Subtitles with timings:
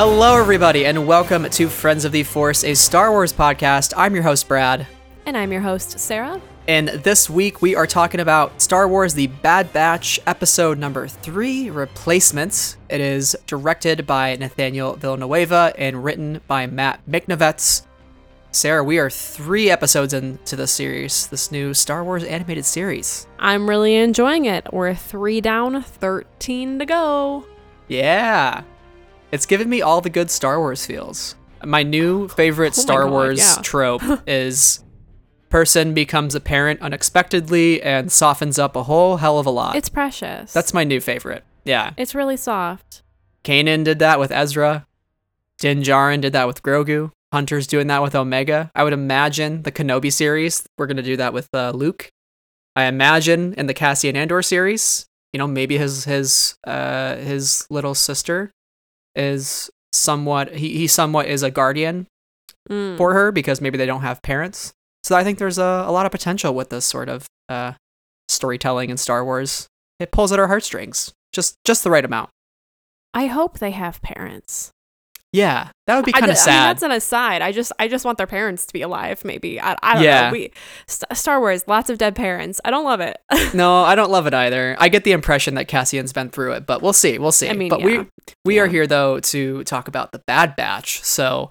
[0.00, 3.92] Hello, everybody, and welcome to Friends of the Force, a Star Wars podcast.
[3.96, 4.86] I'm your host, Brad.
[5.26, 6.40] And I'm your host, Sarah.
[6.68, 11.68] And this week we are talking about Star Wars The Bad Batch, episode number three
[11.68, 12.76] Replacements.
[12.88, 17.84] It is directed by Nathaniel Villanueva and written by Matt Michnovetz.
[18.52, 23.26] Sarah, we are three episodes into the series, this new Star Wars animated series.
[23.40, 24.72] I'm really enjoying it.
[24.72, 27.44] We're three down, 13 to go.
[27.88, 28.62] Yeah.
[29.30, 31.34] It's giving me all the good Star Wars feels.
[31.62, 33.62] My new favorite Oh Star God, Wars yeah.
[33.62, 34.82] trope is
[35.50, 39.76] person becomes a parent unexpectedly and softens up a whole hell of a lot.
[39.76, 40.52] It's precious.
[40.52, 41.44] That's my new favorite.
[41.64, 41.92] Yeah.
[41.96, 43.02] It's really soft.
[43.44, 44.86] Kanan did that with Ezra.
[45.58, 47.12] Din Djarin did that with Grogu.
[47.32, 48.70] Hunter's doing that with Omega.
[48.74, 52.10] I would imagine the Kenobi series, we're going to do that with uh, Luke.
[52.74, 57.94] I imagine in the Cassian Andor series, you know, maybe his his uh his little
[57.94, 58.52] sister
[59.18, 62.06] is somewhat he, he somewhat is a guardian
[62.70, 62.98] Mm.
[62.98, 64.74] for her because maybe they don't have parents.
[65.02, 67.72] So I think there's a, a lot of potential with this sort of uh
[68.28, 69.66] storytelling in Star Wars.
[69.98, 71.10] It pulls at our heartstrings.
[71.32, 72.28] Just just the right amount.
[73.14, 74.70] I hope they have parents.
[75.32, 76.68] Yeah, that would be kind of I mean, sad.
[76.68, 77.42] that's an aside.
[77.42, 79.22] I just, I just want their parents to be alive.
[79.26, 80.26] Maybe I, I don't Yeah.
[80.28, 80.32] know.
[80.32, 80.52] We
[80.86, 82.62] St- Star Wars, lots of dead parents.
[82.64, 83.18] I don't love it.
[83.54, 84.74] no, I don't love it either.
[84.78, 87.18] I get the impression that Cassian's been through it, but we'll see.
[87.18, 87.50] We'll see.
[87.50, 87.86] I mean, but yeah.
[87.86, 88.06] we
[88.46, 91.02] we are here though to talk about the Bad Batch.
[91.04, 91.50] So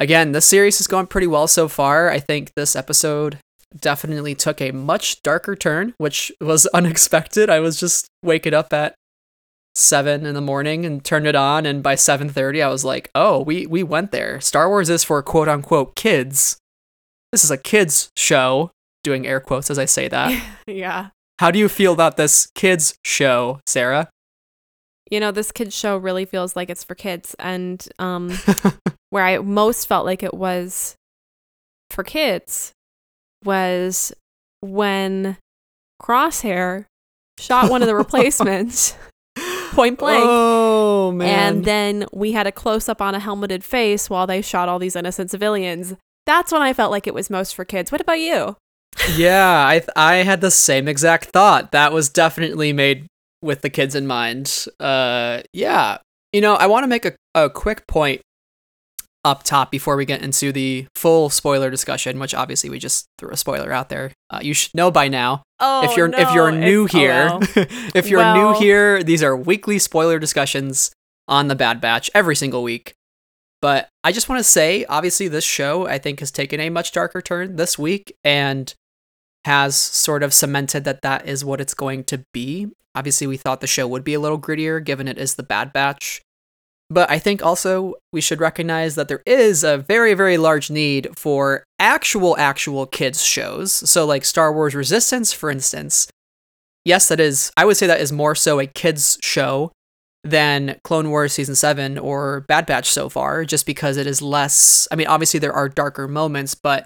[0.00, 2.10] again, this series has gone pretty well so far.
[2.10, 3.38] I think this episode
[3.78, 7.48] definitely took a much darker turn, which was unexpected.
[7.48, 8.94] I was just waking up at
[9.74, 13.10] seven in the morning and turned it on, and by seven thirty, I was like,
[13.14, 16.58] "Oh, we we went there." Star Wars is for quote unquote kids.
[17.30, 18.70] This is a kids show.
[19.04, 20.40] Doing air quotes as I say that.
[20.66, 21.08] yeah.
[21.40, 24.08] How do you feel about this kids show, Sarah?
[25.10, 28.30] You know, this kids show really feels like it's for kids, and um,
[29.10, 30.94] where I most felt like it was
[31.90, 32.72] for kids
[33.44, 34.12] was
[34.60, 35.36] when
[36.00, 36.86] Crosshair
[37.38, 38.96] shot one of the replacements
[39.72, 40.24] point blank.
[40.26, 41.56] Oh man.
[41.56, 44.78] And then we had a close up on a helmeted face while they shot all
[44.78, 45.94] these innocent civilians.
[46.26, 47.90] That's when I felt like it was most for kids.
[47.90, 48.56] What about you?
[49.16, 51.72] yeah, I th- I had the same exact thought.
[51.72, 53.06] That was definitely made
[53.40, 54.66] with the kids in mind.
[54.78, 55.98] Uh yeah.
[56.32, 58.22] You know, I want to make a, a quick point
[59.24, 63.30] up top before we get into the full spoiler discussion, which obviously we just threw
[63.30, 64.12] a spoiler out there.
[64.30, 65.42] Uh, you should know by now.
[65.60, 67.30] Oh, if you're if you're new here,
[67.94, 70.90] if you're Well- new here, these are weekly spoiler discussions
[71.28, 72.94] on the Bad Batch every single week.
[73.60, 76.90] But I just want to say, obviously, this show I think has taken a much
[76.90, 78.74] darker turn this week and
[79.44, 82.66] has sort of cemented that that is what it's going to be.
[82.96, 85.72] Obviously, we thought the show would be a little grittier, given it is the Bad
[85.72, 86.22] Batch.
[86.92, 91.08] But I think also we should recognize that there is a very, very large need
[91.16, 93.72] for actual, actual kids' shows.
[93.72, 96.06] So, like Star Wars Resistance, for instance.
[96.84, 99.72] Yes, that is, I would say that is more so a kids' show
[100.22, 104.86] than Clone Wars Season 7 or Bad Batch so far, just because it is less.
[104.92, 106.84] I mean, obviously, there are darker moments, but.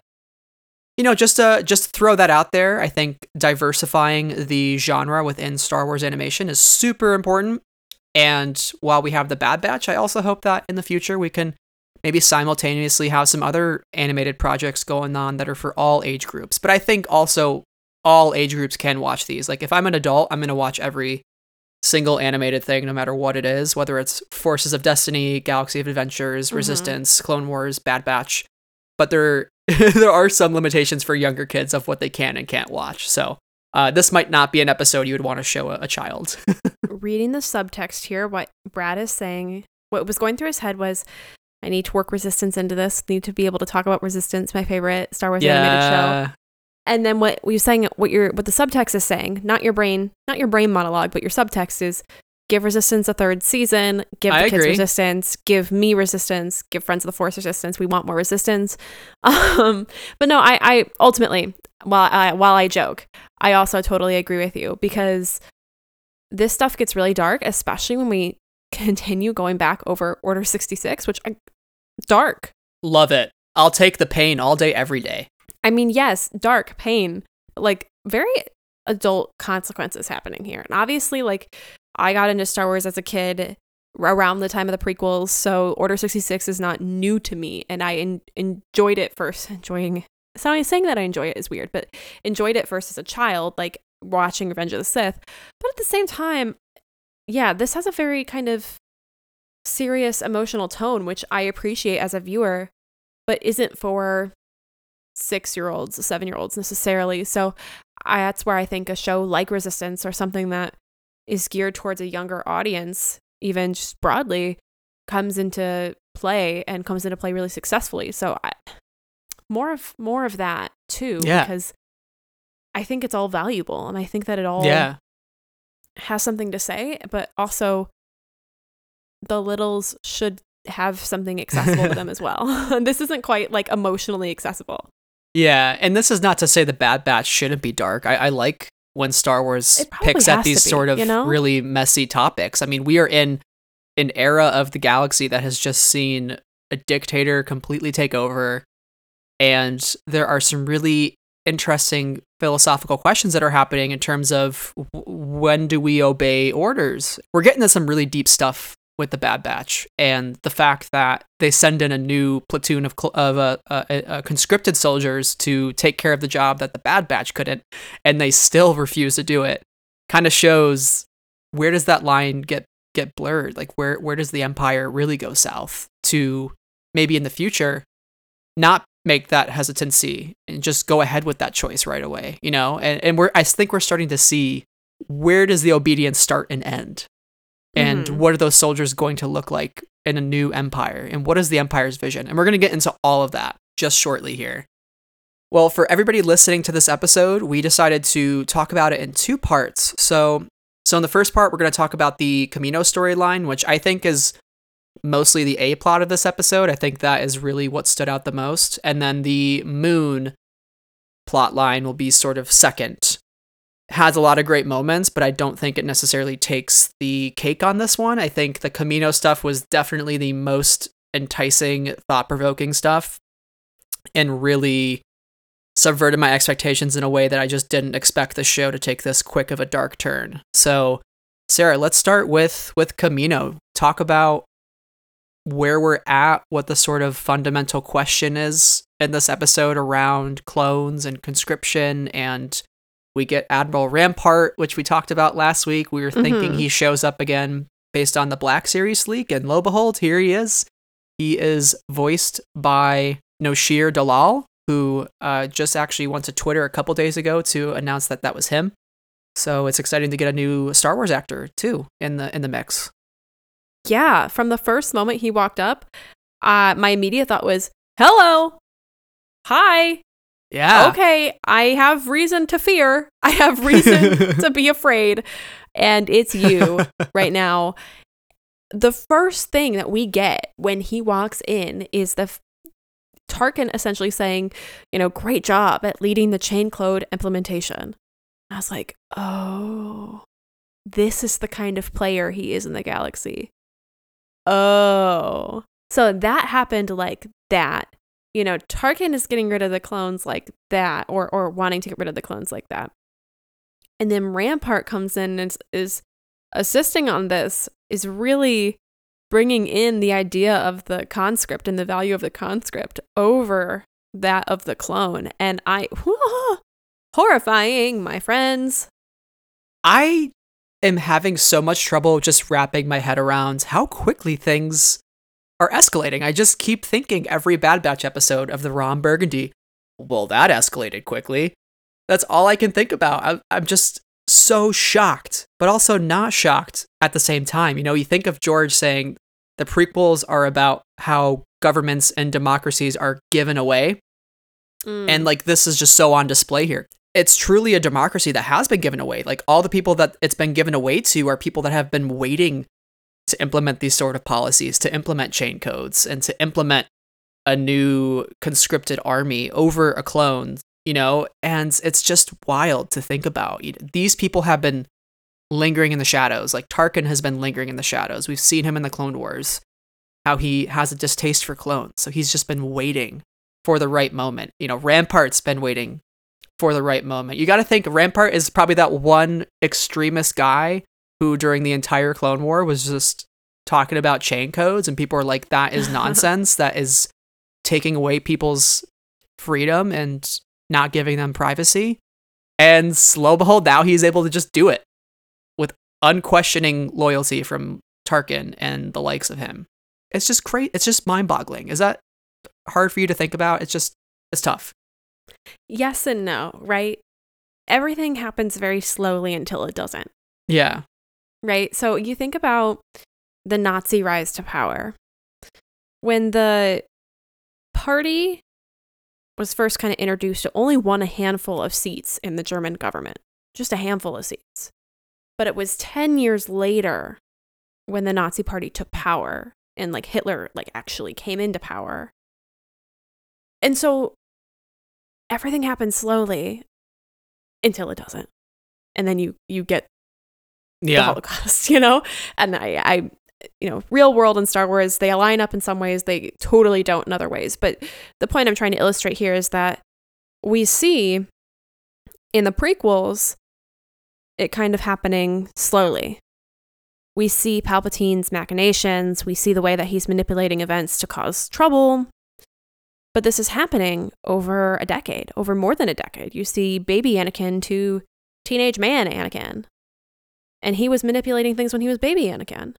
[0.98, 5.58] You know, just to just throw that out there, I think diversifying the genre within
[5.58, 7.60] Star Wars animation is super important.
[8.16, 11.28] And while we have the Bad Batch, I also hope that in the future we
[11.28, 11.54] can
[12.02, 16.56] maybe simultaneously have some other animated projects going on that are for all age groups.
[16.58, 17.62] But I think also
[18.04, 19.50] all age groups can watch these.
[19.50, 21.20] Like if I'm an adult, I'm going to watch every
[21.82, 25.86] single animated thing no matter what it is, whether it's Forces of Destiny, Galaxy of
[25.86, 26.54] Adventures, Mhm.
[26.56, 28.46] Resistance, Clone Wars, Bad Batch.
[28.96, 32.70] But there there are some limitations for younger kids of what they can and can't
[32.70, 33.10] watch.
[33.10, 33.36] So,
[33.76, 36.38] uh, this might not be an episode you would want to show a, a child.
[36.88, 41.04] Reading the subtext here, what Brad is saying, what was going through his head was,
[41.62, 43.06] I need to work resistance into this.
[43.06, 46.32] Need to be able to talk about resistance, my favorite Star Wars animated show.
[46.86, 50.10] And then what you're saying, what your what the subtext is saying, not your brain,
[50.26, 52.02] not your brain monologue, but your subtext is
[52.48, 54.70] give resistance a third season, give the I kids agree.
[54.70, 57.78] resistance, give me resistance, give friends of the force resistance.
[57.78, 58.78] We want more resistance.
[59.58, 59.86] Um,
[60.18, 63.06] but no, I, I ultimately, while I while I joke,
[63.40, 65.40] I also totally agree with you because
[66.30, 68.38] this stuff gets really dark, especially when we
[68.72, 71.36] continue going back over Order sixty six, which I,
[72.06, 72.52] dark.
[72.82, 73.30] Love it.
[73.54, 75.28] I'll take the pain all day, every day.
[75.64, 77.24] I mean, yes, dark pain,
[77.56, 78.30] like very
[78.86, 80.60] adult consequences happening here.
[80.60, 81.56] And obviously, like
[81.96, 83.56] I got into Star Wars as a kid
[83.98, 87.82] around the time of the prequels, so Order 66 is not new to me and
[87.82, 90.04] I en- enjoyed it first enjoying
[90.36, 91.94] so saying that I enjoy it is weird, but
[92.24, 95.18] enjoyed it first as a child, like watching Revenge of the Sith.
[95.60, 96.56] But at the same time,
[97.26, 98.76] yeah, this has a very kind of
[99.64, 102.70] serious emotional tone, which I appreciate as a viewer,
[103.26, 104.32] but isn't for
[105.14, 107.24] six year olds, seven year olds necessarily.
[107.24, 107.54] So
[108.04, 110.74] I, that's where I think a show like Resistance or something that
[111.26, 114.58] is geared towards a younger audience, even just broadly,
[115.08, 118.12] comes into play and comes into play really successfully.
[118.12, 118.52] So I,
[119.48, 121.44] more of more of that too, Yeah.
[121.44, 121.72] because
[122.74, 124.96] I think it's all valuable, and I think that it all Yeah.
[125.96, 127.88] has something to say, but also
[129.26, 132.80] the littles should have something accessible to them as well.
[132.82, 134.88] this isn't quite like emotionally accessible.
[135.34, 138.06] Yeah, and this is not to say the Bad Batch shouldn't be dark.
[138.06, 141.26] I, I like when Star Wars picks at these be, sort of you know?
[141.26, 142.62] really messy topics.
[142.62, 143.40] I mean, we are in
[143.98, 146.38] an era of the galaxy that has just seen
[146.70, 148.64] a dictator completely take over,
[149.38, 155.68] and there are some really interesting philosophical questions that are happening in terms of when
[155.68, 157.20] do we obey orders.
[157.32, 161.24] We're getting to some really deep stuff with the Bad Batch, and the fact that
[161.38, 165.98] they send in a new platoon of of uh, uh, uh, conscripted soldiers to take
[165.98, 167.62] care of the job that the Bad Batch couldn't,
[168.04, 169.62] and they still refuse to do it,
[170.08, 171.06] kind of shows
[171.50, 173.56] where does that line get get blurred?
[173.56, 176.52] Like where where does the Empire really go south to
[176.94, 177.84] maybe in the future
[178.56, 182.78] not make that hesitancy and just go ahead with that choice right away, you know?
[182.78, 184.64] And and we're I think we're starting to see
[185.06, 187.06] where does the obedience start and end?
[187.74, 188.16] And Mhm.
[188.16, 191.08] what are those soldiers going to look like in a new empire?
[191.10, 192.26] And what is the empire's vision?
[192.26, 194.64] And we're going to get into all of that just shortly here.
[195.50, 199.36] Well, for everybody listening to this episode, we decided to talk about it in two
[199.38, 199.94] parts.
[199.98, 200.46] So,
[200.86, 203.78] so in the first part, we're going to talk about the Kamino storyline, which I
[203.78, 204.32] think is
[205.06, 206.68] mostly the A plot of this episode.
[206.68, 208.78] I think that is really what stood out the most.
[208.84, 210.34] And then the Moon
[211.26, 213.18] plot line will be sort of second.
[213.90, 217.62] Has a lot of great moments, but I don't think it necessarily takes the cake
[217.62, 218.18] on this one.
[218.18, 223.18] I think the Kamino stuff was definitely the most enticing, thought provoking stuff
[224.14, 225.02] and really
[225.76, 229.02] subverted my expectations in a way that I just didn't expect the show to take
[229.02, 230.42] this quick of a dark turn.
[230.54, 231.00] So,
[231.48, 233.56] Sarah, let's start with with Kamino.
[233.74, 234.44] Talk about
[235.46, 241.06] where we're at, what the sort of fundamental question is in this episode around clones
[241.06, 242.62] and conscription and
[243.14, 245.90] we get Admiral Rampart, which we talked about last week.
[245.92, 246.58] We were thinking Mhm.
[246.58, 250.18] he shows up again based on the Black Series leak, and lo and behold, here
[250.18, 250.66] he is.
[251.16, 256.92] He is voiced by Noshir Dalal, who uh, just actually went to Twitter a couple
[256.94, 258.72] days ago to announce that that was him.
[259.34, 262.48] So it's exciting to get a new Star Wars actor too in the in the
[262.48, 262.90] mix.
[263.86, 265.84] Yeah, from the first moment he walked up,
[266.42, 268.58] uh, my immediate thought was, "Hello,
[269.46, 270.02] hi,
[270.50, 270.88] Yeah.
[270.90, 273.08] okay, I have reason to fear.
[273.22, 275.24] I have reason to be afraid,
[275.74, 276.80] and it's you
[277.14, 277.74] right now."
[278.70, 282.40] The first thing that we get when he walks in is the f-
[283.28, 284.52] Tarkin essentially saying,
[284.92, 287.94] "You know, great job at leading the chain code implementation."
[288.50, 290.24] I was like, "Oh,
[290.84, 293.50] this is the kind of player he is in the galaxy."
[294.46, 295.64] Oh.
[295.90, 297.94] So that happened like that.
[298.34, 301.88] You know, Tarkin is getting rid of the clones like that, or or wanting to
[301.88, 302.92] get rid of the clones like that.
[303.98, 306.02] And then Rampart comes in and is, is
[306.52, 308.76] assisting on this, is really
[309.30, 314.44] bringing in the idea of the conscript and the value of the conscript over that
[314.48, 315.30] of the clone.
[315.40, 315.88] And I,
[317.14, 318.88] horrifying, my friends.
[319.82, 320.32] I
[320.86, 324.98] am having so much trouble just wrapping my head around how quickly things
[325.60, 326.22] are escalating.
[326.22, 329.52] I just keep thinking every Bad Batch episode of the Ron Burgundy,
[329.98, 331.54] well, that escalated quickly.
[332.08, 333.42] That's all I can think about.
[333.50, 337.78] I'm just so shocked, but also not shocked at the same time.
[337.78, 339.16] You know, you think of George saying
[339.58, 344.00] the prequels are about how governments and democracies are given away
[344.84, 345.08] Mm.
[345.08, 346.86] and like this is just so on display here
[347.16, 349.22] it's truly a democracy that has been given away.
[349.24, 352.08] Like all the people that it's been given away to are people that have been
[352.08, 352.66] waiting
[353.26, 356.86] to implement these sort of policies to implement chain codes and to implement
[357.44, 361.26] a new conscripted army over a clone you know?
[361.42, 363.62] And it's just wild to think about.
[363.92, 364.86] These people have been
[365.50, 366.54] lingering in the shadows.
[366.54, 368.28] Like tarkin has been lingering in the shadows.
[368.28, 369.60] We've seen him in the clone wars
[370.24, 371.92] how he has a distaste for clones.
[371.98, 373.22] So he's just been waiting
[373.64, 374.52] for the right moment.
[374.58, 376.00] You know, Rampart's been waiting
[376.58, 377.38] for the right moment.
[377.38, 380.82] You got to think Rampart is probably that one extremist guy
[381.20, 383.26] who, during the entire Clone War, was just
[383.64, 386.54] talking about chain codes, and people are like, "That is nonsense.
[386.56, 387.08] that is
[387.64, 388.84] taking away people's
[389.38, 391.98] freedom and not giving them privacy."
[392.58, 394.82] And slow behold, now he's able to just do it
[395.58, 399.66] with unquestioning loyalty from Tarkin and the likes of him.
[400.10, 400.70] It's just great.
[400.72, 401.68] It's just mind boggling.
[401.68, 402.00] Is that
[402.68, 403.60] hard for you to think about?
[403.60, 403.92] It's just,
[404.32, 404.72] it's tough.
[405.68, 406.98] Yes and no, right?
[407.68, 410.10] Everything happens very slowly until it doesn't,
[410.48, 410.82] Yeah.
[411.42, 411.74] right?
[411.74, 412.80] So you think about
[413.44, 414.94] the Nazi rise to power.
[416.00, 416.84] When the
[417.74, 418.40] party
[419.38, 422.74] was first kind of introduced, it only won a handful of seats in the German
[422.74, 423.18] government,
[423.54, 424.70] just a handful of seats.
[425.38, 427.18] But it was 10 years later
[427.86, 432.10] when the Nazi party took power and like Hitler like actually came into power.
[433.60, 434.14] And so
[435.30, 436.62] everything happens slowly
[437.62, 438.28] until it doesn't.
[438.94, 439.86] And then you you get
[440.82, 442.02] the Holocaust, you know?
[442.38, 443.10] And I, I,
[443.60, 446.82] you know, real world and Star Wars, they align up in some ways, they totally
[446.82, 447.56] don't in other ways.
[447.56, 447.82] But
[448.20, 449.80] the point I'm trying to illustrate here is that
[450.42, 451.26] we see
[452.32, 453.36] in the prequels
[454.38, 456.18] it kind of happening slowly.
[457.14, 462.06] We see Palpatine's machinations, we see the way that he's manipulating events to cause trouble.
[463.16, 466.34] But this is happening over a decade, over more than a decade.
[466.34, 468.02] You see baby Anakin to
[468.44, 469.64] teenage man Anakin
[470.60, 472.74] and he was manipulating things when he was baby Anakin.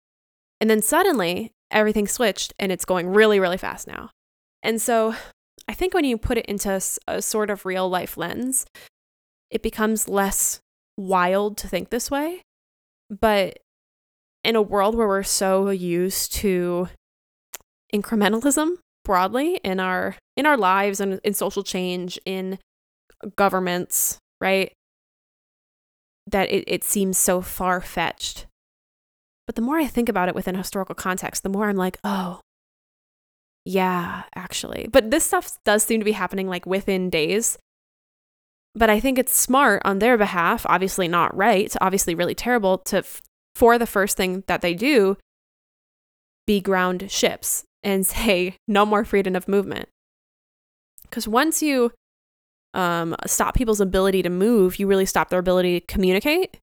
[0.61, 4.11] And then suddenly everything switched and it's going really, really fast now.
[4.61, 5.15] And so
[5.67, 8.67] I think when you put it into a sort of real life lens,
[9.49, 10.59] it becomes less
[10.97, 12.43] wild to think this way.
[13.09, 13.57] But
[14.43, 16.89] in a world where we're so used to
[17.91, 18.75] incrementalism
[19.07, 22.59] broadly in our in our lives and in social change in
[23.35, 24.71] governments, right?
[26.27, 28.45] that it, it seems so far fetched.
[29.45, 32.41] But the more I think about it within historical context, the more I'm like, oh,
[33.63, 34.87] yeah, actually.
[34.91, 37.57] But this stuff does seem to be happening like within days.
[38.75, 43.03] But I think it's smart on their behalf, obviously not right, obviously really terrible to,
[43.55, 45.17] for the first thing that they do,
[46.45, 49.89] be ground ships and say no more freedom of movement.
[51.03, 51.91] Because once you
[52.73, 56.59] um, stop people's ability to move, you really stop their ability to communicate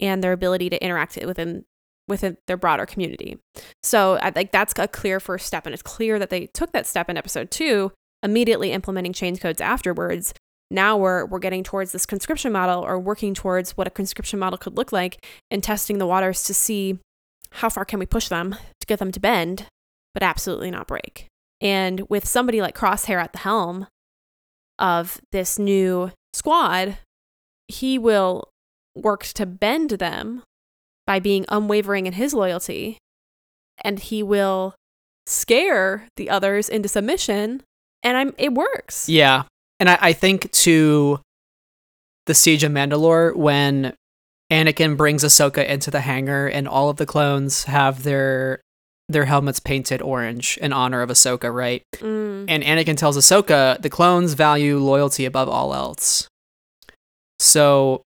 [0.00, 1.64] and their ability to interact within
[2.06, 3.38] within their broader community.
[3.82, 6.86] So I think that's a clear first step, and it's clear that they took that
[6.86, 7.92] step in episode two,
[8.22, 10.32] immediately implementing chain codes afterwards.
[10.70, 14.58] Now we're we're getting towards this conscription model, or working towards what a conscription model
[14.58, 16.98] could look like, and testing the waters to see
[17.50, 19.66] how far can we push them to get them to bend,
[20.18, 21.28] but absolutely not break.
[21.60, 23.86] And with somebody like Crosshair at the helm,
[24.78, 26.98] of this new squad,
[27.66, 28.48] he will
[28.94, 30.42] work to bend them
[31.06, 32.98] by being unwavering in his loyalty,
[33.82, 34.74] and he will
[35.26, 37.62] scare the others into submission.
[38.02, 39.08] And I'm it works.
[39.08, 39.44] Yeah.
[39.80, 41.20] And I, I think to
[42.26, 43.94] the Siege of Mandalore, when
[44.50, 48.60] Anakin brings Ahsoka into the hangar and all of the clones have their
[49.08, 51.82] their helmets painted orange in honor of Ahsoka, right?
[51.96, 52.44] Mm.
[52.48, 56.28] And Anakin tells Ahsoka the clones value loyalty above all else.
[57.40, 58.02] So,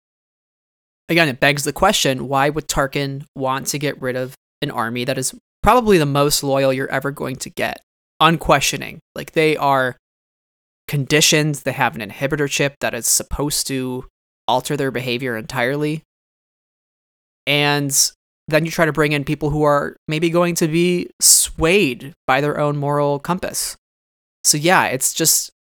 [1.10, 5.06] again, it begs the question why would Tarkin want to get rid of an army
[5.06, 7.82] that is probably the most loyal you're ever going to get?
[8.20, 9.00] Unquestioning.
[9.16, 9.98] Like, they are
[10.88, 14.06] conditioned, they have an inhibitor chip that is supposed to
[14.48, 16.04] alter their behavior entirely.
[17.48, 17.98] And
[18.48, 22.42] then you try to bring in people who are maybe going to be swayed by
[22.42, 23.78] their own moral compass.
[24.44, 25.52] So yeah, it's just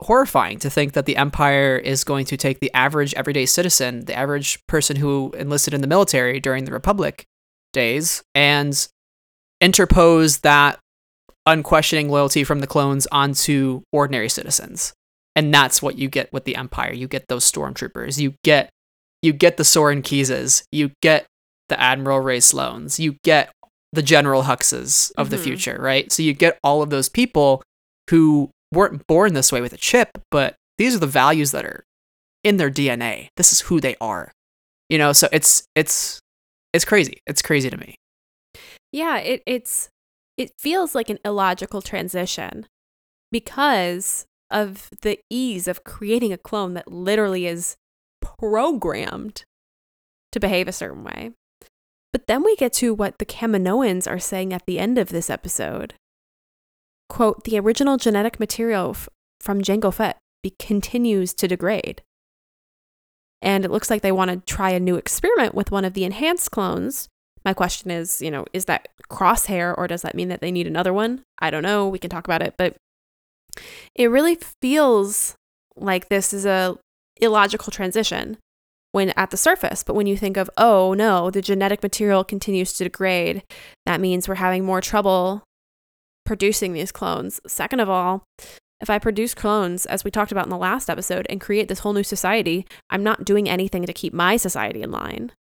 [0.00, 4.14] horrifying to think that the empire is going to take the average everyday citizen, the
[4.14, 7.24] average person who enlisted in the military during the republic
[7.72, 8.88] days and
[9.60, 10.78] interpose that
[11.46, 14.92] unquestioning loyalty from the clones onto ordinary citizens.
[15.34, 16.92] And that's what you get with the empire.
[16.92, 18.18] You get those stormtroopers.
[18.18, 18.70] You get
[19.20, 20.62] you get the Soren Keeses.
[20.70, 21.26] You get
[21.68, 22.98] the Admiral Rae Sloanes.
[22.98, 23.50] You get
[23.92, 25.44] the General Huxes of the Mhm.
[25.44, 26.10] future, right?
[26.12, 27.62] So you get all of those people
[28.10, 31.84] who weren't born this way with a chip, but these are the values that are
[32.44, 33.28] in their DNA.
[33.36, 34.30] This is who they are.
[34.90, 36.20] You know, so it's it's
[36.72, 37.20] it's crazy.
[37.26, 37.94] It's crazy to me.
[38.92, 39.88] Yeah, it it's
[40.36, 42.66] it feels like an illogical transition
[43.32, 47.76] because of the ease of creating a clone that literally is
[48.22, 49.44] programmed
[50.32, 51.32] to behave a certain way.
[52.12, 55.28] But then we get to what the Kaminoans are saying at the end of this
[55.28, 55.94] episode.
[57.08, 59.08] Quote, the original genetic material f-
[59.40, 62.02] from Jango Fett be- continues to degrade.
[63.40, 66.04] And it looks like they want to try a new experiment with one of the
[66.04, 67.08] enhanced clones.
[67.44, 70.66] My question is, you know, is that crosshair or does that mean that they need
[70.66, 71.22] another one?
[71.38, 71.88] I don't know.
[71.88, 72.76] We can talk about it, but
[73.94, 75.34] it really feels
[75.76, 76.76] like this is a
[77.20, 78.38] illogical transition
[78.92, 79.82] when at the surface.
[79.82, 83.42] But when you think of, oh no, the genetic material continues to degrade,
[83.86, 85.42] that means we're having more trouble
[86.24, 87.40] producing these clones.
[87.46, 88.24] Second of all,
[88.80, 91.80] if I produce clones, as we talked about in the last episode, and create this
[91.80, 95.32] whole new society, I'm not doing anything to keep my society in line.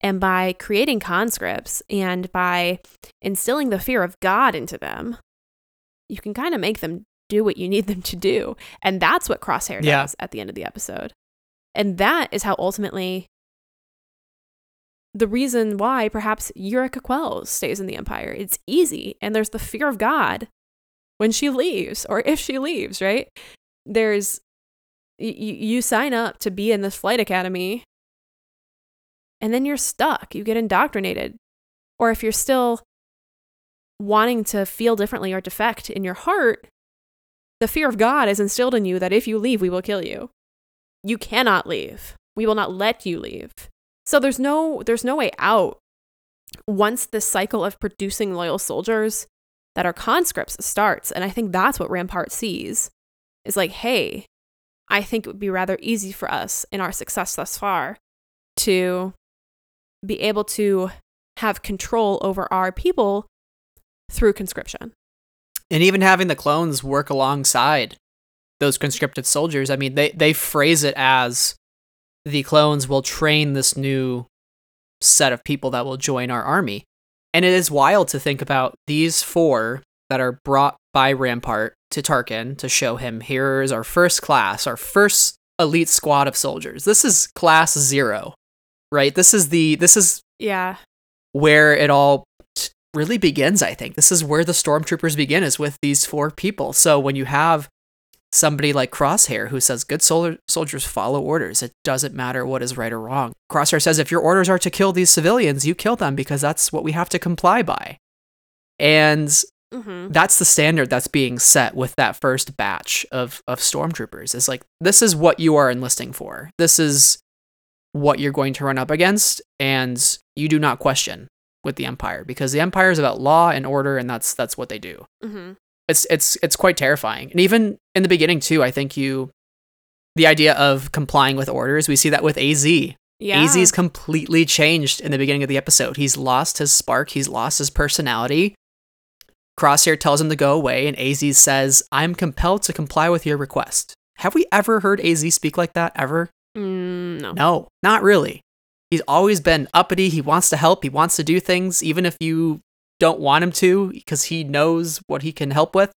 [0.00, 2.80] And by creating conscripts and by
[3.20, 5.18] instilling the fear of God into them,
[6.08, 8.56] you can kind of make them do what you need them to do.
[8.82, 10.06] And that's what Crosshair does Yeah.
[10.18, 11.12] at the end of the episode.
[11.74, 13.26] And that is how ultimately
[15.14, 18.32] the reason why perhaps Eureka Quells stays in the Empire.
[18.32, 20.48] It's easy, and there's the fear of God
[21.18, 23.28] when she leaves, or if she leaves, right?
[23.84, 24.40] There's
[25.20, 27.84] y- y- you sign up to be in this flight academy,
[29.40, 30.34] and then you're stuck.
[30.34, 31.36] You get indoctrinated,
[31.98, 32.80] or if you're still
[34.00, 36.66] wanting to feel differently or defect in your heart,
[37.60, 40.04] the fear of God is instilled in you that if you leave, we will kill
[40.04, 40.30] you.
[41.04, 42.14] You cannot leave.
[42.36, 43.52] We will not let you leave.
[44.06, 45.78] So there's no there's no way out
[46.66, 49.26] once this cycle of producing loyal soldiers
[49.74, 51.10] that are conscripts starts.
[51.10, 52.90] And I think that's what Rampart sees
[53.44, 54.26] is like, hey,
[54.88, 57.96] I think it would be rather easy for us in our success thus far
[58.58, 59.14] to
[60.04, 60.90] be able to
[61.38, 63.26] have control over our people
[64.10, 64.92] through conscription.
[65.70, 67.96] and even having the clones work alongside
[68.62, 71.54] those conscripted soldiers i mean they they phrase it as
[72.24, 74.24] the clones will train this new
[75.00, 76.84] set of people that will join our army.
[77.34, 82.02] And it is wild to think about these four that are brought by rampart to
[82.02, 86.84] tarkin to show him here is our first class our first elite squad of soldiers.
[86.84, 88.34] This is class zero
[88.92, 89.14] right?
[89.14, 90.76] This is the this is Yeah.
[91.32, 92.24] where it all
[92.94, 93.96] really begins i think.
[93.96, 96.72] This is where the stormtroopers begin is with these four people.
[96.72, 97.68] So when you have
[98.32, 101.62] somebody like crosshair who says good sol- soldiers follow orders.
[101.62, 103.32] It doesn't matter what is right or wrong.
[103.50, 106.72] Crosshair says if your orders are to kill these civilians you kill them because that's
[106.72, 107.98] what we have to comply by.
[108.78, 109.30] And
[109.72, 110.12] Mm-hmm.
[110.12, 114.34] that's the standard that's being set with that first batch of of stormtroopers.
[114.34, 116.50] Is like this is what you are enlisting for.
[116.58, 117.16] This is
[117.92, 121.26] what you're going to run up against and you do not question
[121.64, 124.68] with the empire because the empire is about law and order and that's that's what
[124.68, 125.06] they do.
[125.24, 125.52] Mm-hmm.
[125.92, 129.30] It's it's it's quite terrifying and even in the beginning too i think you
[130.16, 132.66] the idea of complying with orders we see that with az
[133.30, 133.44] Yeah.
[133.44, 135.94] AZ's completely changed in the beginning of the episode.
[135.96, 138.56] He's lost his spark, he's lost his personality.
[139.60, 143.36] Crosshair tells him to go away, and AZ says, I'm compelled to comply with your
[143.36, 143.94] request.
[144.18, 146.30] Have we ever heard AZ speak like that ever?
[146.58, 147.32] Mm, no.
[147.32, 148.40] No, not really.
[148.90, 150.08] He's always been uppity.
[150.08, 150.82] He wants to help.
[150.82, 152.58] He wants to do things, even if you
[153.02, 155.90] don't want him to, because he knows what he can help with,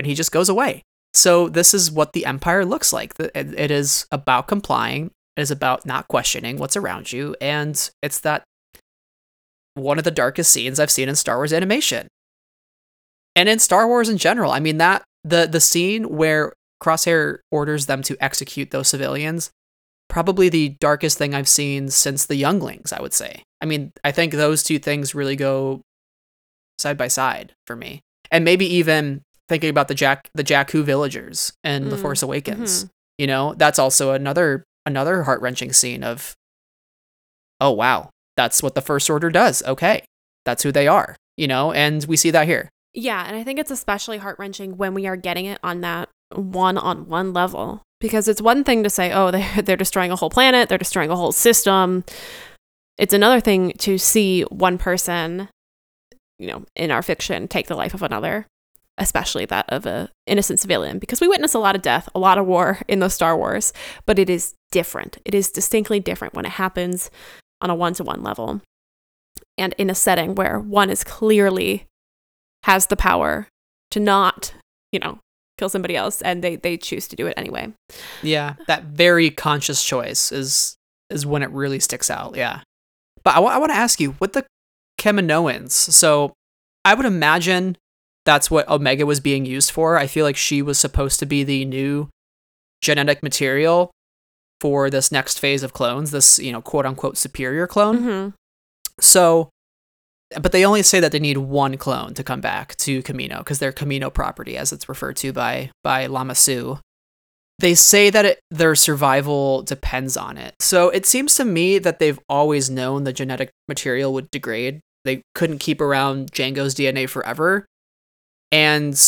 [0.00, 0.82] and he just goes away.
[1.14, 3.14] So, this is what the Empire looks like.
[3.20, 8.42] It is about complying, it is about not questioning what's around you, and it's that
[9.74, 12.08] one of the darkest scenes I've seen in Star Wars animation.
[13.36, 14.50] And in Star Wars in general.
[14.50, 19.50] I mean, that the, the scene where Crosshair orders them to execute those civilians
[20.08, 23.42] probably the darkest thing I've seen since the Younglings, I would say.
[23.60, 25.80] I mean, I think those two things really go
[26.78, 28.00] side by side for me.
[28.30, 32.84] And maybe even thinking about the Jack the Jakku villagers and The Mm, Force Awakens.
[32.84, 32.90] mhm.
[33.18, 36.34] You know, that's also another another heart-wrenching scene of
[37.60, 39.62] oh wow, that's what the first order does.
[39.64, 40.02] Okay.
[40.44, 42.68] That's who they are, you know, and we see that here.
[42.92, 46.08] Yeah, and I think it's especially heart wrenching when we are getting it on that
[46.34, 47.82] one on one level.
[48.00, 51.10] Because it's one thing to say, oh, they're, they're destroying a whole planet, they're destroying
[51.10, 52.04] a whole system.
[52.98, 55.48] It's another thing to see one person,
[56.38, 58.46] you know, in our fiction take the life of another,
[58.98, 60.98] especially that of a innocent civilian.
[60.98, 63.72] Because we witness a lot of death, a lot of war in those Star Wars,
[64.06, 65.18] but it is different.
[65.24, 67.10] It is distinctly different when it happens
[67.60, 68.60] on a one to one level
[69.56, 71.86] and in a setting where one is clearly
[72.64, 73.48] has the power
[73.90, 74.54] to not,
[74.90, 75.18] you know,
[75.58, 77.72] kill somebody else and they they choose to do it anyway.
[78.22, 80.76] Yeah, that very conscious choice is
[81.10, 82.36] is when it really sticks out.
[82.36, 82.62] Yeah,
[83.22, 84.44] but I want to ask you what the
[84.98, 85.72] Kaminoans.
[85.72, 86.32] So
[86.84, 87.76] I would imagine
[88.24, 89.98] that's what Omega was being used for.
[89.98, 92.08] I feel like she was supposed to be the new
[92.80, 93.90] genetic material
[94.60, 96.10] for this next phase of clones.
[96.10, 97.98] This you know quote unquote superior clone.
[97.98, 98.28] Mm-hmm.
[99.00, 99.50] So,
[100.40, 103.58] but they only say that they need one clone to come back to Kamino because
[103.58, 106.78] they're Kamino property, as it's referred to by by Lama Su.
[107.58, 110.54] They say that it, their survival depends on it.
[110.60, 114.80] So it seems to me that they've always known the genetic material would degrade.
[115.04, 117.66] They couldn't keep around Jango's DNA forever,
[118.50, 118.98] and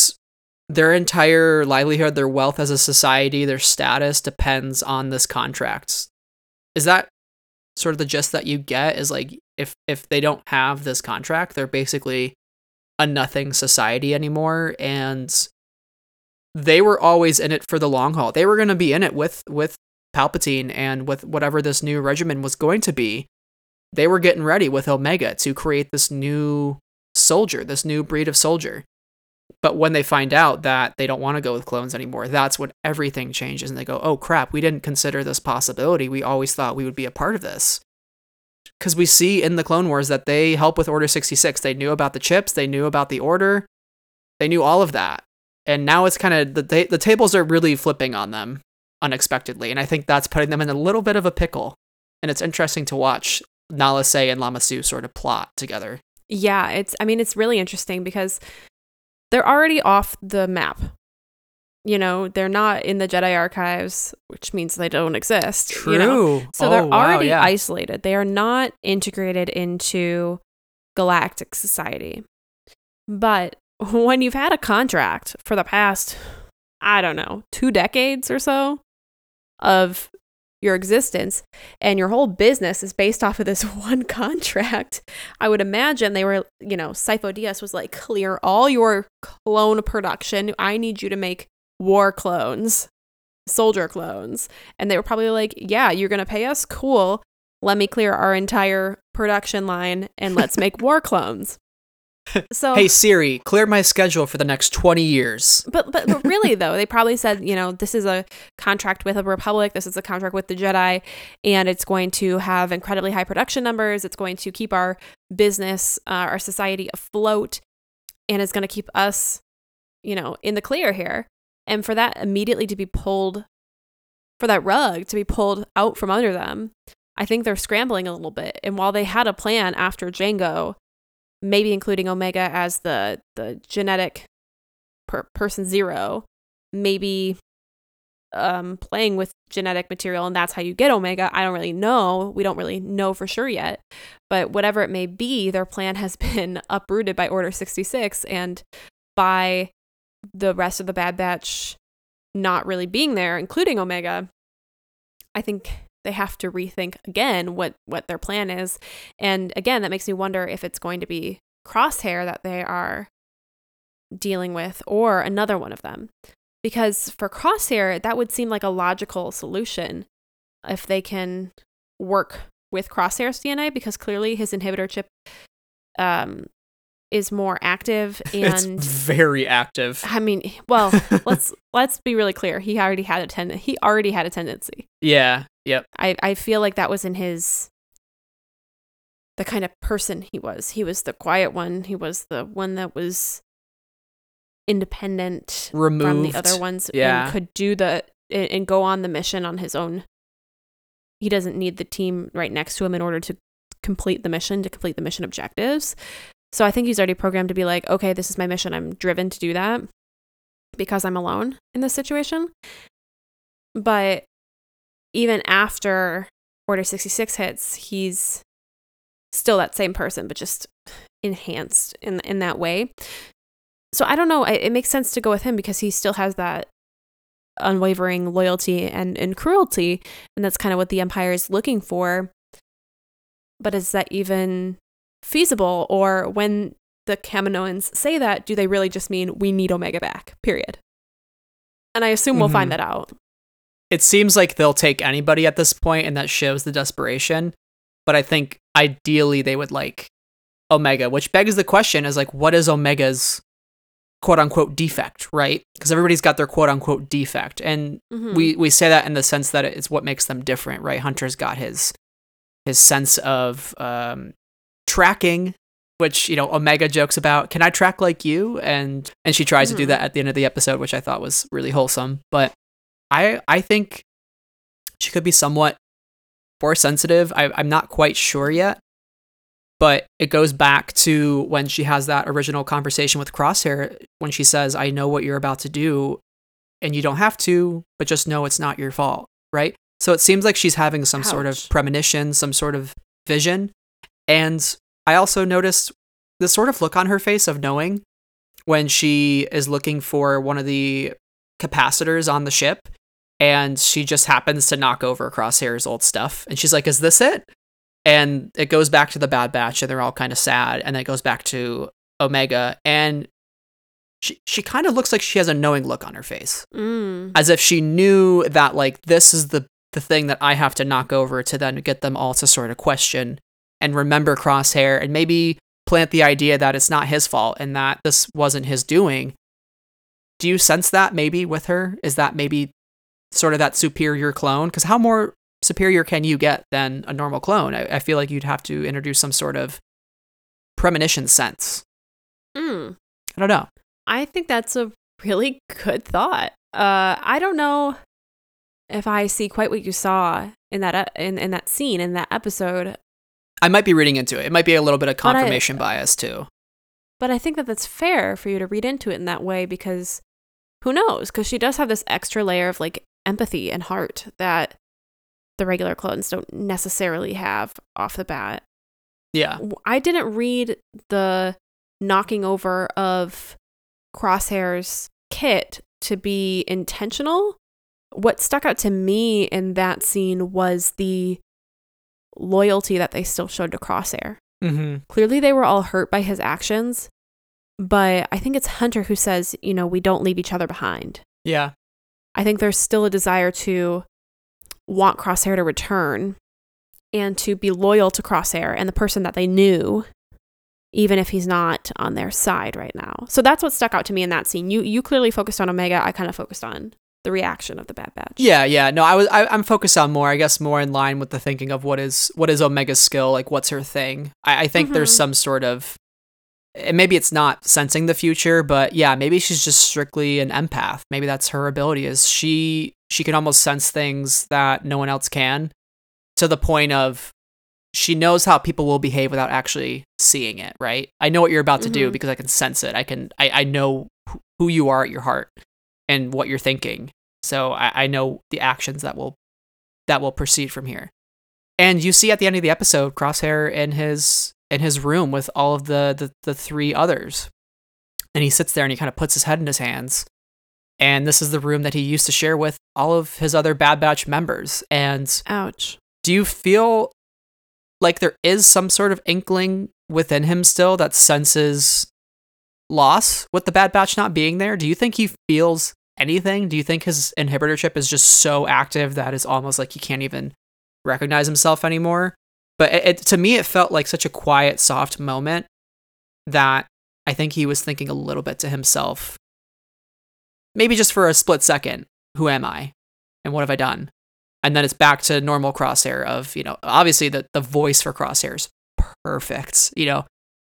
[0.69, 6.09] their entire livelihood, their wealth as a society, their status depends on this contract
[6.77, 7.09] is that
[7.75, 11.01] sort of the gist that you get is like if if they don't have this
[11.01, 12.35] contract, they're basically
[12.99, 15.49] a nothing society anymore and
[16.57, 18.31] they were always in it for the long haul.
[18.31, 19.75] They were going to be in it with with
[20.15, 23.27] Palpatine and with whatever this new regimen was going to be.
[23.93, 26.79] They were getting ready with Omega to create this new
[27.13, 28.83] soldier, this new breed of soldier.
[29.61, 32.59] But when they find out that they don't want to go with clones anymore, that's
[32.59, 36.09] when everything changes and they go, "Oh crap, we didn't consider this possibility.
[36.09, 37.79] We always thought we would be a part of this."
[38.79, 41.61] Cuz we see in the Clone Wars that they help with Order 66.
[41.61, 43.67] They knew about the chips, they knew about the order.
[44.39, 45.23] They knew all of that
[45.67, 48.61] and now it's kind of the the tables are really flipping on them
[49.01, 51.75] unexpectedly, and I think that's putting them in a little bit of a pickle.
[52.23, 55.99] And it's interesting to watch Nala Se and Lama Su sort of plot together.
[56.29, 58.39] Yeah, it's I mean it's really interesting because
[59.29, 60.81] they're already off the map.
[61.83, 65.69] You know, they're not in the Jedi archives, which means they don't exist.
[65.69, 65.93] True.
[65.93, 66.39] You know?
[66.53, 67.41] So oh, they're wow, already yeah.
[67.41, 68.03] isolated.
[68.03, 70.41] They are not integrated into
[70.97, 72.25] galactic society.
[73.07, 76.17] But when you've had a contract for the past,
[76.81, 78.81] I don't know, two decades or so
[79.59, 80.09] of
[80.61, 81.43] your existence
[81.79, 85.01] and your whole business is based off of this one contract,
[85.39, 89.81] I would imagine they were, you know, Sifo Dyas was like, clear all your clone
[89.83, 90.53] production.
[90.57, 91.47] I need you to make
[91.79, 92.89] war clones,
[93.47, 94.49] soldier clones.
[94.79, 96.65] And they were probably like, yeah, you're going to pay us?
[96.65, 97.21] Cool.
[97.61, 101.57] Let me clear our entire production line and let's make war clones.
[102.51, 105.65] So Hey Siri, clear my schedule for the next 20 years.
[105.71, 108.25] But, but but really though, they probably said, you know, this is a
[108.57, 111.01] contract with a republic, this is a contract with the Jedi,
[111.43, 114.05] and it's going to have incredibly high production numbers.
[114.05, 114.97] It's going to keep our
[115.33, 117.59] business, uh, our society afloat,
[118.29, 119.41] and it's going to keep us,
[120.03, 121.27] you know, in the clear here.
[121.65, 123.45] And for that immediately to be pulled,
[124.39, 126.71] for that rug to be pulled out from under them,
[127.17, 128.59] I think they're scrambling a little bit.
[128.63, 130.75] And while they had a plan after Jango,
[131.41, 134.25] maybe including Omega as the the genetic
[135.07, 136.25] per- person zero,
[136.73, 137.37] maybe
[138.33, 141.29] um, playing with genetic material, and that's how you get Omega.
[141.33, 142.31] I don't really know.
[142.35, 143.79] We don't really know for sure yet.
[144.29, 148.61] But whatever it may be, their plan has been uprooted by Order 66 and
[149.15, 149.71] by
[150.33, 151.77] the rest of the Bad Batch
[152.35, 154.29] not really being there, including Omega.
[155.33, 155.71] I think
[156.03, 158.79] they have to rethink again what what their plan is.
[159.19, 163.09] And again, that makes me wonder if it's going to be Crosshair that they are
[164.17, 166.09] dealing with or another one of them.
[166.63, 170.05] Because for Crosshair, that would seem like a logical solution
[170.67, 171.51] if they can
[171.99, 175.07] work with Crosshair's DNA because clearly his inhibitor chip
[175.97, 176.47] um,
[177.11, 180.03] is more active It's and very active.
[180.05, 180.91] I mean, well,
[181.25, 182.59] let's let's be really clear.
[182.59, 184.87] He already had a ten- he already had a tendency.
[185.01, 185.45] Yeah.
[185.67, 185.85] Yep.
[185.99, 187.69] I, I feel like that was in his
[189.37, 190.71] the kind of person he was.
[190.71, 191.83] He was the quiet one.
[191.83, 193.41] He was the one that was
[194.67, 196.03] independent Removed.
[196.09, 197.23] from the other ones Yeah.
[197.25, 200.03] and could do the and and go on the mission on his own.
[201.19, 203.37] He doesn't need the team right next to him in order to
[203.83, 205.95] complete the mission, to complete the mission objectives.
[206.53, 208.73] So I think he's already programmed to be like, okay, this is my mission.
[208.73, 209.81] I'm driven to do that
[210.77, 212.49] because I'm alone in this situation.
[213.73, 214.25] But
[215.17, 216.27] even after
[216.67, 218.41] Order 66 hits, he's
[219.33, 220.67] still that same person, but just
[221.23, 222.91] enhanced in in that way.
[223.93, 224.43] So I don't know.
[224.43, 226.67] It, it makes sense to go with him because he still has that
[227.59, 230.01] unwavering loyalty and, and cruelty,
[230.35, 232.31] and that's kind of what the Empire is looking for.
[233.59, 234.77] But is that even
[235.23, 235.87] feasible?
[235.89, 236.75] Or when
[237.07, 240.35] the Kaminoans say that, do they really just mean we need Omega back?
[240.43, 240.77] Period.
[241.95, 242.77] And I assume we'll find Mhm.
[242.77, 243.11] that out.
[243.89, 247.53] It seems like they'll take anybody at this point, and that shows the desperation.
[248.05, 250.07] But I think ideally they would like
[250.71, 253.41] Omega, which begs the question: is like, what is Omega's
[254.21, 255.61] quote unquote defect, right?
[255.75, 258.33] Because everybody's got their quote unquote defect, and Mhm.
[258.35, 260.99] we we say that in the sense that it's what makes them different, right?
[260.99, 261.93] Hunter's got his
[262.65, 264.33] his sense of um,
[264.87, 265.53] tracking,
[265.99, 267.49] which you know Omega jokes about.
[267.49, 268.59] Can I track like you?
[268.59, 269.87] And and she tries to do Mhm.
[269.89, 272.19] that at the end of the episode, which I thought was really wholesome.
[272.31, 272.51] But
[273.11, 274.03] I I think
[274.99, 275.77] she could be somewhat
[276.59, 277.31] force sensitive.
[277.35, 278.79] I, I'm not quite sure yet.
[279.79, 284.43] But it goes back to when she has that original conversation with Crosshair when she
[284.43, 286.19] says, I know what you're about to do,
[286.81, 289.75] and you don't have to, but just know it's not your fault, right?
[289.99, 292.95] So it seems like she's having some sort of premonition, some sort of
[293.27, 293.71] vision.
[294.27, 295.91] And I also noticed
[296.39, 298.01] the sort of look on her face of knowing
[298.65, 301.13] when she is looking for one of the
[301.59, 302.87] capacitors on the ship
[303.39, 306.45] and she just happens to knock over Crosshair's old stuff.
[306.49, 307.43] And she's like, Is this it?
[308.05, 310.81] And it goes back to the Bad Batch, and they're all kind of sad.
[310.81, 311.89] And then it goes back to
[312.21, 313.27] Omega, and
[314.21, 317.31] she, she kind of looks like she has a knowing look on her face, Mm.
[317.35, 320.85] as if she knew that, like, this is the, the thing that I have to
[320.85, 323.39] knock over to then get them all to sort of question
[323.81, 327.99] and remember Crosshair and maybe plant the idea that it's not his fault and that
[328.03, 329.33] this wasn't his doing.
[330.39, 331.97] Do you sense that maybe with her?
[332.03, 332.71] Is that maybe
[333.31, 334.67] sort of that superior clone?
[334.69, 337.73] Because how more superior can you get than a normal clone?
[337.73, 339.79] I, I feel like you'd have to introduce some sort of
[340.75, 341.83] premonition sense.
[342.55, 342.95] Mm.
[343.35, 343.67] I don't know.
[344.05, 344.91] I think that's a
[345.23, 346.53] really good thought.
[346.73, 347.95] Uh, I don't know
[348.89, 352.13] if I see quite what you saw in that e- in in that scene in
[352.13, 352.95] that episode,
[353.61, 354.45] I might be reading into it.
[354.45, 356.47] It might be a little bit of But I- confirmation bias too.
[357.19, 359.65] but I think that that's fair for you to read into it in that way
[359.65, 360.21] because
[360.83, 361.31] who knows?
[361.31, 364.75] Because she does have this extra layer of like empathy and heart that
[365.57, 368.63] the regular clones don't necessarily have off the bat.
[369.33, 369.57] Yeah.
[369.85, 370.77] I didn't read
[371.09, 371.55] the
[371.99, 373.57] knocking over of
[374.15, 377.57] Crosshair's kit to be intentional.
[378.13, 381.39] What stuck out to me in that scene was the
[382.37, 384.37] loyalty that they still showed to Crosshair.
[384.63, 384.97] Mm-hmm.
[385.09, 387.09] Clearly, they were all hurt by his actions,
[387.79, 391.21] but I think it's Hunter who says, you know, we don't leave each other behind.
[391.43, 391.71] Yeah.
[392.35, 394.03] I think there's still a desire to
[394.87, 396.35] want Crosshair to return
[397.13, 400.05] and to be loyal to Crosshair and the person that they knew,
[400.93, 403.25] even if he's not on their side right now.
[403.27, 404.69] So that's what stuck out to me in that scene.
[404.71, 406.03] You you clearly focused on Omega.
[406.03, 408.33] I kind of focused on the reaction of the Bad Batch.
[408.37, 408.91] Yeah, yeah.
[408.91, 411.39] No, I was I, I'm focused on more, I guess, more in line with the
[411.39, 414.31] thinking of what is what is Omega's skill, like what's her thing.
[414.43, 415.17] I, I think there's Mhm.
[415.17, 415.95] some sort of
[416.77, 421.01] and maybe it's not sensing the future, but yeah, maybe she's just strictly an empath.
[421.11, 425.29] Maybe that's her ability is she she can almost sense things that no one else
[425.29, 425.71] can
[426.35, 427.31] to the point of
[427.93, 431.09] she knows how people will behave without actually seeing it, right?
[431.21, 432.13] I know what you're about to do Mhm.
[432.13, 432.95] because I can sense it.
[432.95, 435.49] I can I, I know who- who you are at your heart
[436.09, 437.11] and what you're thinking.
[437.43, 439.35] So I, I know the actions that will
[440.07, 441.09] that will proceed from here.
[441.79, 445.31] And you see at the end of the episode, Crosshair in his in his room
[445.31, 447.49] with all of the the, the three others.
[448.33, 450.25] And he sits there and he kind of puts his head in his hands.
[450.99, 453.73] And this is the room that he used to share with all of his other
[453.73, 454.83] Bad Batch members.
[454.89, 455.97] And Ouch.
[456.23, 457.11] do you feel
[458.01, 462.07] like there is some sort of inkling within him still that senses
[462.89, 464.77] loss with the Bad Batch not being there?
[464.77, 466.67] Do you think he feels anything?
[466.67, 469.99] Do you think his inhibitor chip is just so active that it's almost like he
[469.99, 470.53] can't even
[471.05, 472.35] recognize himself anymore?
[472.79, 475.65] But it, it, to me, it felt like such a quiet, soft moment
[476.45, 476.87] that
[477.25, 479.37] I think he was thinking a little bit to himself.
[480.75, 482.05] Maybe just for a split second,
[482.37, 482.93] who am I?
[483.43, 484.11] And what have I done?
[484.63, 488.13] and then it's back to normal crosshair of you know obviously the, the voice for
[488.13, 488.69] crosshairs
[489.23, 490.25] perfect you know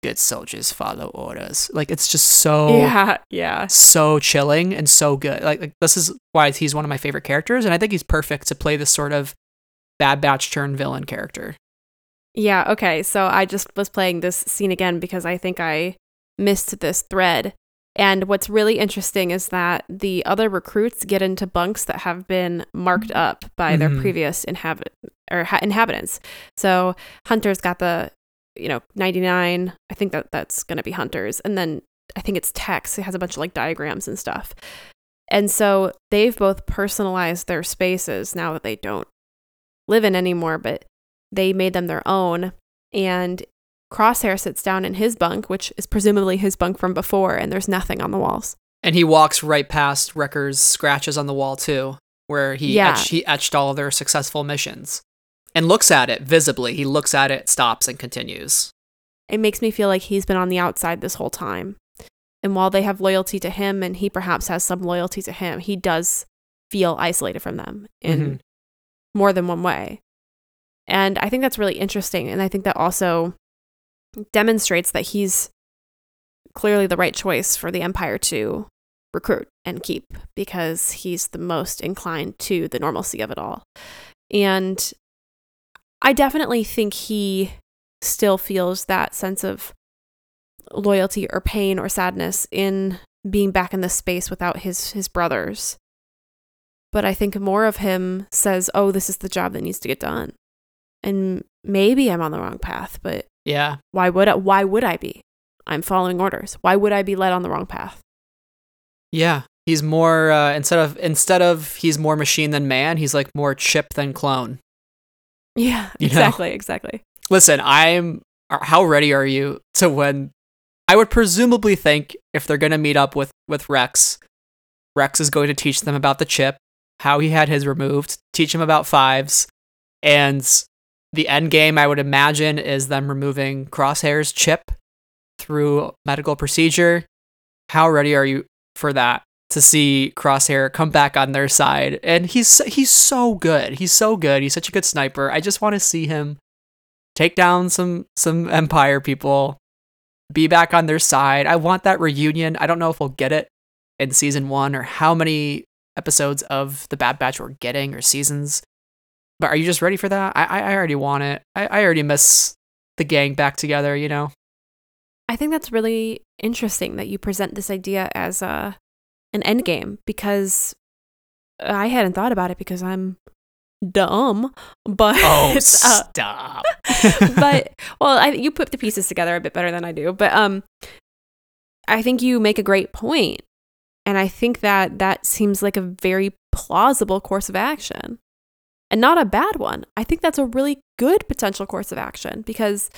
[0.03, 3.67] good soldiers follow orders like it's just so Yeah, yeah.
[3.69, 7.25] so chilling and so good like, like this is why he's one of my favorite
[7.25, 9.35] characters and i think he's perfect to play this sort of
[9.99, 11.55] bad batch turn villain character
[12.35, 13.03] Yeah, okay.
[13.03, 15.97] So I just was playing this scene again because I think I
[16.39, 17.55] missed this thread.
[17.97, 22.67] And what's really interesting is that the other recruits get into bunks that have been
[22.75, 24.01] marked up by their Mhm.
[24.01, 24.93] previous inhabit
[25.31, 26.19] or ha- inhabitants.
[26.57, 26.97] So
[27.29, 28.11] Hunter's got the,
[28.57, 29.73] you know, 99.
[29.91, 31.39] I think that that's going to be Hunter's.
[31.41, 31.83] And then
[32.17, 32.99] I think it's Tech's.
[32.99, 34.55] It has a bunch of like diagrams and stuff.
[35.31, 39.07] And so they've both personalized their spaces now that they don't
[39.87, 40.85] live in anymore, but
[41.33, 42.53] they made them their own.
[42.93, 43.43] And
[43.93, 47.69] Crosshair sits down in his bunk, which is presumably his bunk from before, and there's
[47.69, 48.57] nothing on the walls.
[48.83, 52.91] and he walks right past wrecker's scratches on the wall too where he Yeah.
[52.91, 55.01] etched, he etched all their successful missions
[55.55, 58.71] and looks at it visibly he looks at it stops and continues
[59.27, 61.77] It makes me feel like he's been on the outside this whole time.
[62.43, 65.61] And while they have loyalty to him and he perhaps has some loyalty to him,
[65.61, 66.27] he does
[66.71, 68.41] feel isolated from them in Mhm.
[69.15, 70.01] more than one way.
[70.87, 72.29] And I think that's really interesting.
[72.29, 73.35] And I think that also
[74.33, 75.51] demonstrates that he's
[76.55, 78.67] clearly the right choice for the Empire to
[79.13, 83.63] recruit and keep because he's the most inclined to the normalcy of it all.
[84.33, 84.93] And
[86.03, 87.55] I definitely think he
[88.03, 89.73] still feels that sense of
[90.73, 95.77] loyalty or pain or sadness in being back in this space without his his brothers.
[96.93, 99.89] But I think more of him says, "Oh, this is the job that needs to
[99.89, 100.35] get done."
[101.05, 104.97] And maybe I'm on the wrong path, but yeah why would I, why would I
[104.97, 105.21] be?
[105.67, 106.57] I'm following orders.
[106.63, 108.01] Why would I be led on the wrong path?
[109.13, 109.43] Yeah.
[109.67, 112.99] He's more uh, instead of instead of he's more machine than man.
[112.99, 114.59] He's like more chip than clone.
[115.57, 116.13] Yeah, You know?
[116.13, 117.03] exactly, exactly.
[117.31, 118.21] Listen, I'm.
[118.51, 120.31] How ready are you to when?
[120.87, 124.19] I would presumably think if they're gonna meet up with with Rex,
[124.95, 126.57] Rex is going to teach them about the chip,
[127.01, 129.47] how he had his removed, teach him about fives,
[130.03, 130.47] and
[131.15, 134.71] the end game I would imagine is them removing Crosshair's chip
[135.39, 137.05] through medical procedure.
[137.71, 138.45] How ready are you
[138.77, 139.23] for that?
[139.51, 143.75] To see Crosshair come back on their side, and he's he's so good.
[143.75, 144.43] He's so good.
[144.43, 145.31] He's such a good sniper.
[145.31, 146.39] I just want to see him
[147.15, 149.59] take down some some Empire people,
[150.33, 151.47] be back on their side.
[151.47, 152.57] I want that reunion.
[152.57, 153.47] I don't know if we'll get it
[153.99, 155.65] in season one or how many
[155.97, 158.63] episodes of the Bad Batch we're getting or seasons.
[159.41, 160.33] But are you just ready for that?
[160.37, 161.43] I I, I already want it.
[161.55, 162.55] I, I already miss
[162.97, 163.97] the gang back together.
[163.97, 164.33] You know.
[165.29, 168.77] I think that's really interesting that you present this idea as a
[169.33, 170.75] an end game because
[171.61, 173.17] I hadn't thought about it because I'm
[173.91, 174.53] dumb,
[174.85, 176.65] but Oh, uh, stop.
[177.37, 180.13] but well, I, you put the pieces together a bit better than I do.
[180.13, 180.63] But um,
[181.89, 183.43] I think you make a great point,
[184.07, 188.19] and I think that that seems like a very plausible course of action,
[188.95, 189.85] and not a bad one.
[189.97, 192.91] I think that's a really good potential course of action because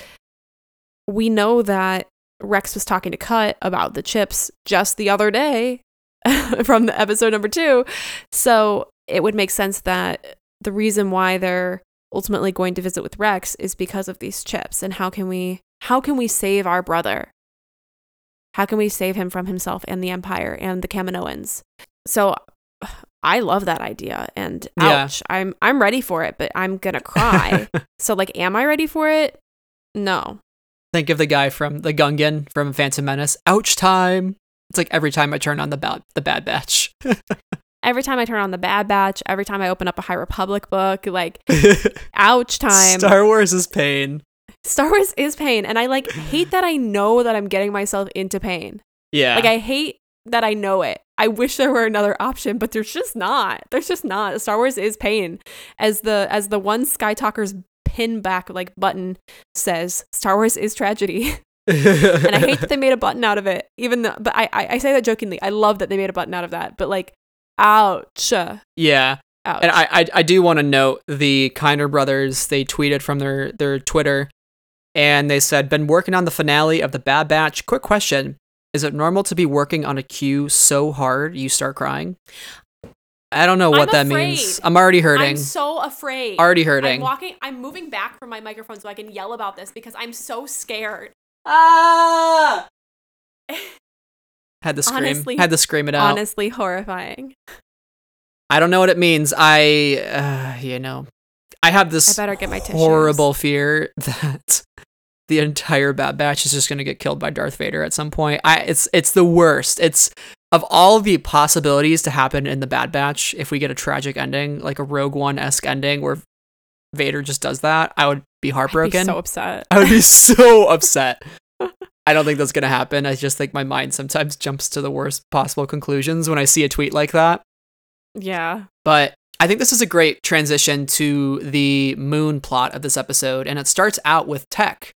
[1.07, 2.05] we know that
[2.39, 5.81] Rex was talking to Cut about the chips just the other day
[6.63, 7.83] from the episode number two,
[8.31, 11.81] so it would make sense that the reason why they're
[12.13, 15.61] ultimately going to visit with Rex is because of these chips and how can we
[15.81, 17.31] how can we save our brother?
[18.53, 21.63] How can we save him from himself and the Empire and the Kaminoans?
[22.05, 22.35] So
[23.27, 25.03] I love that idea and Yeah.
[25.03, 27.67] ouch, I'm I'm ready for it, but I'm gonna cry.
[27.99, 29.37] so like am I ready for it?
[29.93, 30.39] No.
[30.93, 33.35] Think of the guy from the Gungan from Phantom Menace.
[33.45, 34.37] Ouch time.
[34.69, 36.93] It's like every time I turn on the bad the Bad Batch.
[37.83, 40.15] Every time I turn on the Bad Batch, every time I open up a High
[40.15, 41.39] Republic book, like
[42.15, 42.99] ouch time.
[42.99, 44.23] Star Wars is pain.
[44.65, 48.09] Star Wars is pain, and I like hate that I know that I'm getting myself
[48.13, 48.81] into pain.
[49.13, 49.35] Yeah.
[49.35, 50.99] Like I hate that I know it.
[51.17, 53.63] I wish there were another option, but there's just not.
[53.71, 54.39] There's just not.
[54.41, 55.39] Star Wars is pain.
[55.79, 59.17] As the as the one Sky Talker's pin back like button
[59.55, 61.35] says, Star Wars is tragedy.
[61.67, 63.67] and I hate that they made a button out of it.
[63.77, 65.41] Even though but I, I I say that jokingly.
[65.41, 66.77] I love that they made a button out of that.
[66.77, 67.13] But like
[67.57, 68.31] ouch.
[68.75, 69.17] yeah.
[69.45, 69.63] Ouch.
[69.63, 72.47] And I I, I do want to note the Kiner brothers.
[72.47, 74.29] They tweeted from their their Twitter,
[74.93, 77.65] and they said, "Been working on the finale of the Bad Batch.
[77.65, 78.37] Quick question:
[78.77, 82.15] Is it normal to be working on a cue so hard you start crying?"
[83.31, 84.59] I don't know what I'm that means.
[84.63, 85.31] I'm already hurting.
[85.31, 86.39] I'm so afraid.
[86.39, 87.01] already hurting.
[87.01, 89.93] I'm walking I'm moving back from my microphone so I can yell about this because
[89.97, 91.11] I'm so scared.
[91.45, 92.67] ah!
[94.61, 94.97] Had to scream.
[95.03, 96.11] Honestly- Had to scream it out.
[96.11, 97.33] Honestly horrifying.
[98.49, 99.33] I don't know what it means.
[99.37, 101.05] I, uh, you know,
[101.61, 102.75] I have I this better get my tissues.
[102.75, 104.63] horrible fear that
[105.27, 108.11] the entire Bad Batch is just going to get killed by Darth Vader at some
[108.11, 108.41] point.
[108.43, 109.79] I, it's it's the worst.
[109.79, 110.09] It's
[110.51, 113.35] of all the possibilities to happen in the Bad Batch.
[113.37, 116.17] If we get a tragic ending, like a Rogue One esque ending where
[116.95, 119.05] Vader just does that, I would be I'd be heartbroken.
[119.05, 119.67] so upset.
[119.71, 121.23] I would be so upset.
[121.59, 123.05] I don't think that's going to happen.
[123.05, 126.63] I just think my mind sometimes jumps to the worst possible conclusions when I see
[126.63, 127.41] a tweet like that.
[128.15, 128.65] Yeah.
[128.85, 133.45] But I think this is a great transition to the moon plot of this episode.
[133.45, 134.93] And it starts out with Tech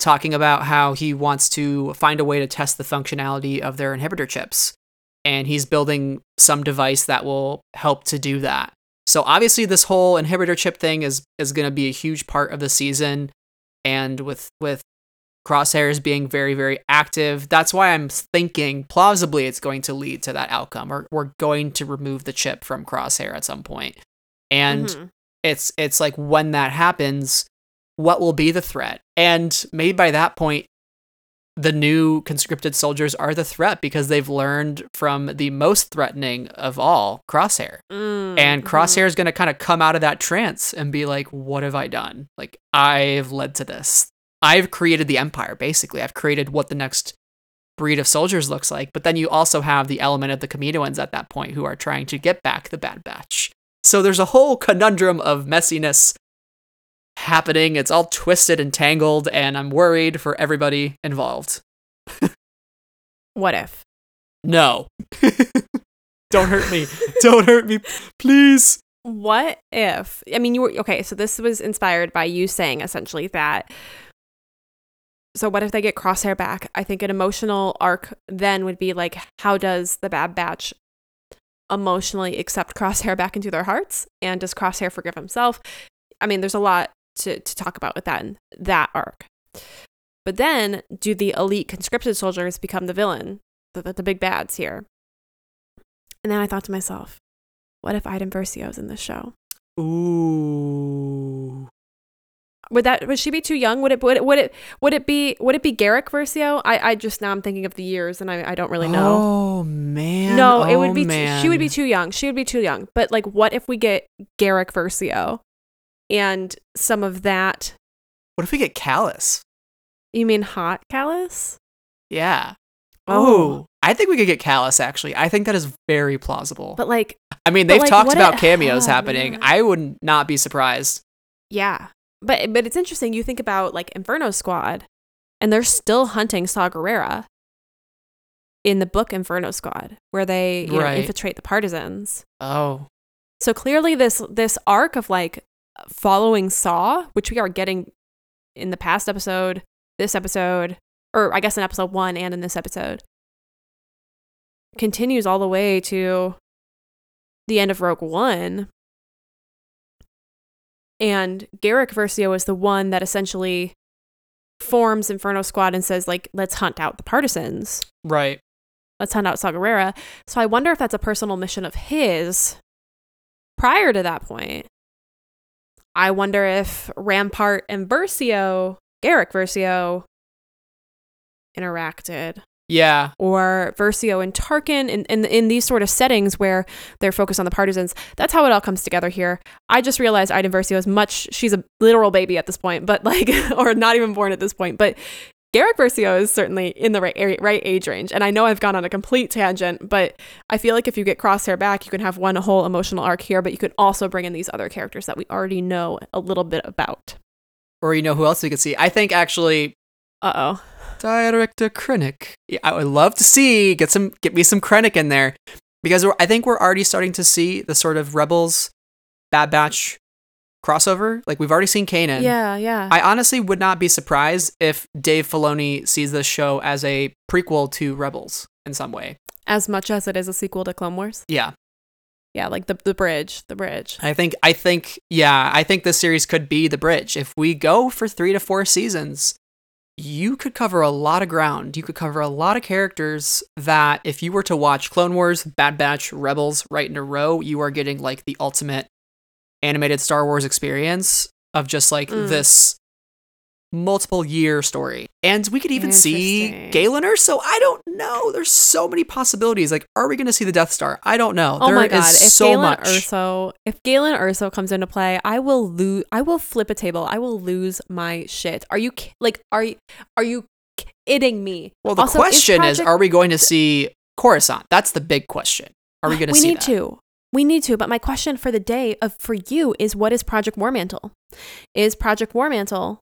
[0.00, 3.96] talking about how he wants to find a way to test the functionality of their
[3.96, 4.74] inhibitor chips.
[5.24, 8.72] And he's building some device that will help to do that.
[9.06, 12.52] So obviously this whole inhibitor chip thing is is going to be a huge part
[12.52, 13.30] of the season
[13.84, 14.82] and with with
[15.48, 20.34] crosshairs being very very active that's why i'm thinking plausibly it's going to lead to
[20.34, 23.96] that outcome or we're going to remove the chip from crosshair at some point
[24.50, 25.08] and Mhm.
[25.42, 27.46] it's it's like when that happens
[28.02, 29.00] what will be the threat.
[29.16, 30.66] And maybe by that point
[31.56, 36.78] the new conscripted soldiers are the threat because they've learned from the most threatening of
[36.78, 37.80] all crosshair.
[37.92, 38.68] Mm, and mhm.
[38.68, 41.62] crosshair is going to kind of come out of that trance and be like what
[41.62, 42.28] have i done?
[42.38, 44.08] Like i've led to this.
[44.42, 46.02] I've created the empire basically.
[46.02, 47.14] I've created what the next
[47.76, 48.92] breed of soldiers looks like.
[48.92, 51.76] But then you also have the element of the Kaminoans at that point who are
[51.76, 53.50] trying to get back the bad batch.
[53.82, 56.14] So there's a whole conundrum of messiness
[57.20, 61.60] happening it's all twisted and tangled and i'm worried for everybody involved
[63.34, 63.82] What if?
[64.42, 64.86] no
[66.30, 66.86] don't hurt me
[67.20, 67.78] don't hurt me
[68.18, 70.22] please What if?
[70.34, 71.02] I mean, you were okay.
[71.02, 73.72] So this was inspired by you saying essentially that.
[75.34, 76.70] So what if they get Crosshair back?
[76.74, 80.74] I think an emotional arc then would be like, how does the Bad Batch
[81.72, 84.06] emotionally accept Crosshair back into their hearts?
[84.20, 85.62] And does Crosshair forgive himself?
[86.20, 86.90] I mean, there's a lot
[87.20, 89.24] to, to talk about with that in that arc.
[90.24, 93.40] But then, do the elite conscripted soldiers become the villain,
[93.74, 94.84] the, the, the big bads here?
[96.22, 97.18] And then I thought to myself,
[97.80, 99.32] what if Iden Versio's in this show?
[99.80, 101.68] Ooh.
[102.70, 103.82] Would that would she be too young?
[103.82, 106.62] Would it would it would it would it be would it be Garrick Versio?
[106.64, 109.16] I I just now I'm thinking of the years and I I don't really know.
[109.16, 110.36] Oh man.
[110.36, 112.12] no, it Oh, would be too, she would be too young.
[112.12, 112.86] She would be too young.
[112.94, 114.06] But like what if we get
[114.38, 115.40] Garrick Versio
[116.10, 117.74] and some of that
[118.34, 119.40] What if we get Kallus?
[120.12, 121.56] you mean hot Kallus?
[122.08, 122.54] Yeah.
[123.06, 123.26] Oh.
[123.26, 123.66] Oh.
[123.82, 125.16] I think we could get Kallus actually.
[125.16, 126.74] I think that is very plausible.
[126.76, 129.32] But like I mean, they've like, talked about it- cameos oh, happening.
[129.32, 129.40] man.
[129.42, 131.02] I would not be surprised.
[131.48, 131.88] yeah.
[132.22, 134.84] But but it's interesting you think about like Inferno Squad
[135.40, 137.24] and they're still hunting Saw Gerrera
[138.62, 142.24] in the book Inferno Squad where they you know, infiltrate the partisans.
[142.38, 142.88] Oh.
[143.40, 145.42] So clearly this this arc of like
[145.88, 147.90] following Saw, which we are getting
[148.56, 149.62] in the past episode,
[149.98, 150.76] this episode,
[151.14, 153.02] or I guess in episode 1 and in this episode,
[154.78, 156.34] continues all the way to
[157.48, 158.68] the end of Rogue One.
[160.98, 163.72] And Garrick Versio is the one that essentially
[164.60, 168.40] forms Inferno Squad and says like let's hunt out the partisans Right.
[169.00, 169.96] let's hunt out Saw Gerrera.
[170.26, 172.56] So I wonder if that's a personal mission of his
[173.56, 174.66] prior to that point.
[176.00, 180.04] I wonder if Rampart and Versio, Garrick Versio,
[181.58, 182.38] interacted.
[182.70, 183.10] Yeah.
[183.18, 186.64] Or Versio and Tarkin in, in, in these sort of settings where
[187.00, 187.94] they're focused on the partisans.
[188.16, 189.40] That's how it all comes together here.
[189.68, 193.04] I just realized Iden Versio is much, she's a literal baby at this point, but
[193.04, 193.28] like,
[193.58, 194.78] or not even born at this point.
[194.78, 194.96] But
[195.52, 198.12] Garrick Versio is certainly in the right area, right age range.
[198.12, 201.02] And I know I've gone on a complete tangent, but I feel like if you
[201.02, 204.08] get Crosshair back, you can have one whole emotional arc here, but you could also
[204.08, 207.16] bring in these other characters that we already know a little bit about.
[207.82, 208.76] Or you know who else we could see?
[208.78, 209.74] I think actually
[210.22, 210.62] Uh oh.
[211.00, 212.34] Director Krennic.
[212.46, 215.34] Yeah, I would love to see get some get me some Krennic in there
[215.82, 218.70] because we're, I think we're already starting to see the sort of Rebels
[219.32, 219.98] Bad Batch
[220.64, 221.22] crossover.
[221.26, 222.22] Like we've already seen Kanan.
[222.22, 222.88] Yeah, yeah.
[222.90, 227.70] I honestly would not be surprised if Dave Filoni sees this show as a prequel
[227.72, 229.16] to Rebels in some way.
[229.46, 231.24] as much as it is a sequel to Clone Wars.
[231.28, 231.52] Yeah,
[232.34, 233.98] Yeah, like the the bridge, the bridge.
[234.00, 237.16] I think I think yeah, I think this series could be the bridge.
[237.16, 239.34] If we go for 3 to 4 seasons,
[239.96, 241.76] you could cover a lot of ground.
[241.76, 245.42] You could cover a lot of characters that if you were to watch Clone Wars,
[245.44, 248.86] Bad Batch, Rebels right in a row, you are getting like the ultimate
[249.62, 252.28] animated Star Wars experience of just like Mm.
[252.28, 252.76] this
[253.72, 255.06] multiple year story.
[255.22, 256.68] And we could even see.
[256.70, 257.38] Galen Erso.
[257.44, 258.32] I don't know.
[258.32, 259.70] There's so many possibilities.
[259.70, 260.98] Like, are we going to see the Death Star?
[261.04, 261.58] I don't know.
[261.60, 262.08] Oh There my is god!
[262.08, 262.80] If so Galen much.
[262.80, 266.04] Erso, if Galen Erso comes into play, I will lose.
[266.10, 267.06] I will flip a table.
[267.08, 268.64] I will lose my shit.
[268.70, 268.90] Are you
[269.20, 269.40] like?
[269.52, 269.76] Are you?
[270.16, 270.46] Are you
[271.06, 271.72] kidding me?
[271.84, 274.64] Well, the Also, question is, Project- are we going to see Coruscant?
[274.70, 275.72] That's the big question.
[276.02, 276.66] Are we going to we see We need that?
[276.66, 276.98] to.
[277.32, 277.76] We need to.
[277.76, 281.12] But my question for the day of for you is, what is Project War Mantle?
[281.74, 283.00] Is Project War Mantle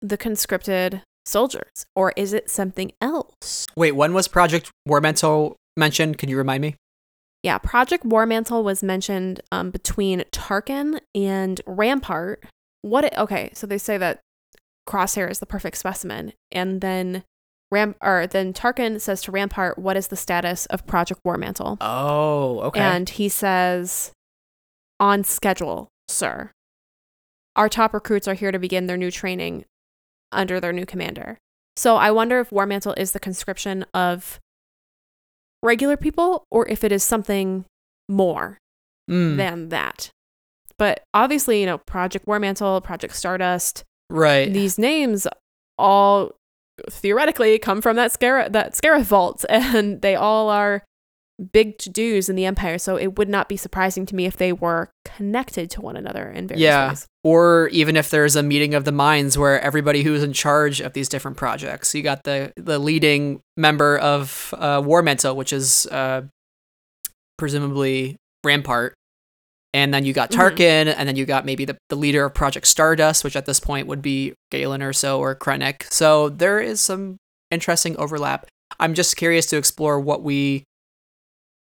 [0.00, 3.66] the conscripted soldiers, or is it something else?
[3.76, 6.18] Wait, when was Project War Mantle mentioned?
[6.18, 6.76] Can you remind me?
[7.42, 12.44] Yeah, Project War Mantle was mentioned um, between Tarkin and Rampart.
[12.82, 13.04] What?
[13.04, 14.20] It, okay, so they say that
[14.88, 17.24] Crosshair is the perfect specimen, and then
[17.70, 21.76] Ram or then Tarkin says to Rampart, "What is the status of Project War Mantle?"
[21.80, 22.80] Oh, okay.
[22.80, 24.12] And he says,
[24.98, 26.50] "On schedule, sir.
[27.56, 29.64] Our top recruits are here to begin their new training
[30.32, 31.38] under their new commander."
[31.76, 34.40] So I wonder if War Mantle is the conscription of
[35.62, 37.64] regular people or if it is something
[38.08, 38.58] more
[39.10, 40.10] Mm, than that.
[40.78, 44.52] But obviously, you know, Project War Mantle, Project Stardust, right.
[44.52, 45.26] these names
[45.78, 46.32] all
[46.90, 50.84] theoretically come from that Scarif that Scarif vault, and they all are
[51.52, 52.78] big to dos in the Empire.
[52.78, 56.28] So it would not be surprising to me if they were connected to one another
[56.28, 56.88] in various Yeah.
[56.88, 57.06] ways.
[57.22, 60.94] or even if there's a meeting of the minds where everybody who's in charge of
[60.94, 65.86] these different projects, you got the the leading member of uh, War Mantle, which is
[65.92, 66.22] uh,
[67.36, 68.94] presumably Rampart,
[69.78, 70.36] and then you got Mhm.
[70.36, 73.60] Tarkin, and then you got maybe the, the leader of Project Stardust, which at this
[73.60, 75.90] point would be Galen Erso or Krennic.
[75.92, 77.16] So there is some
[77.50, 78.46] interesting overlap.
[78.80, 80.64] I'm just curious to explore what we.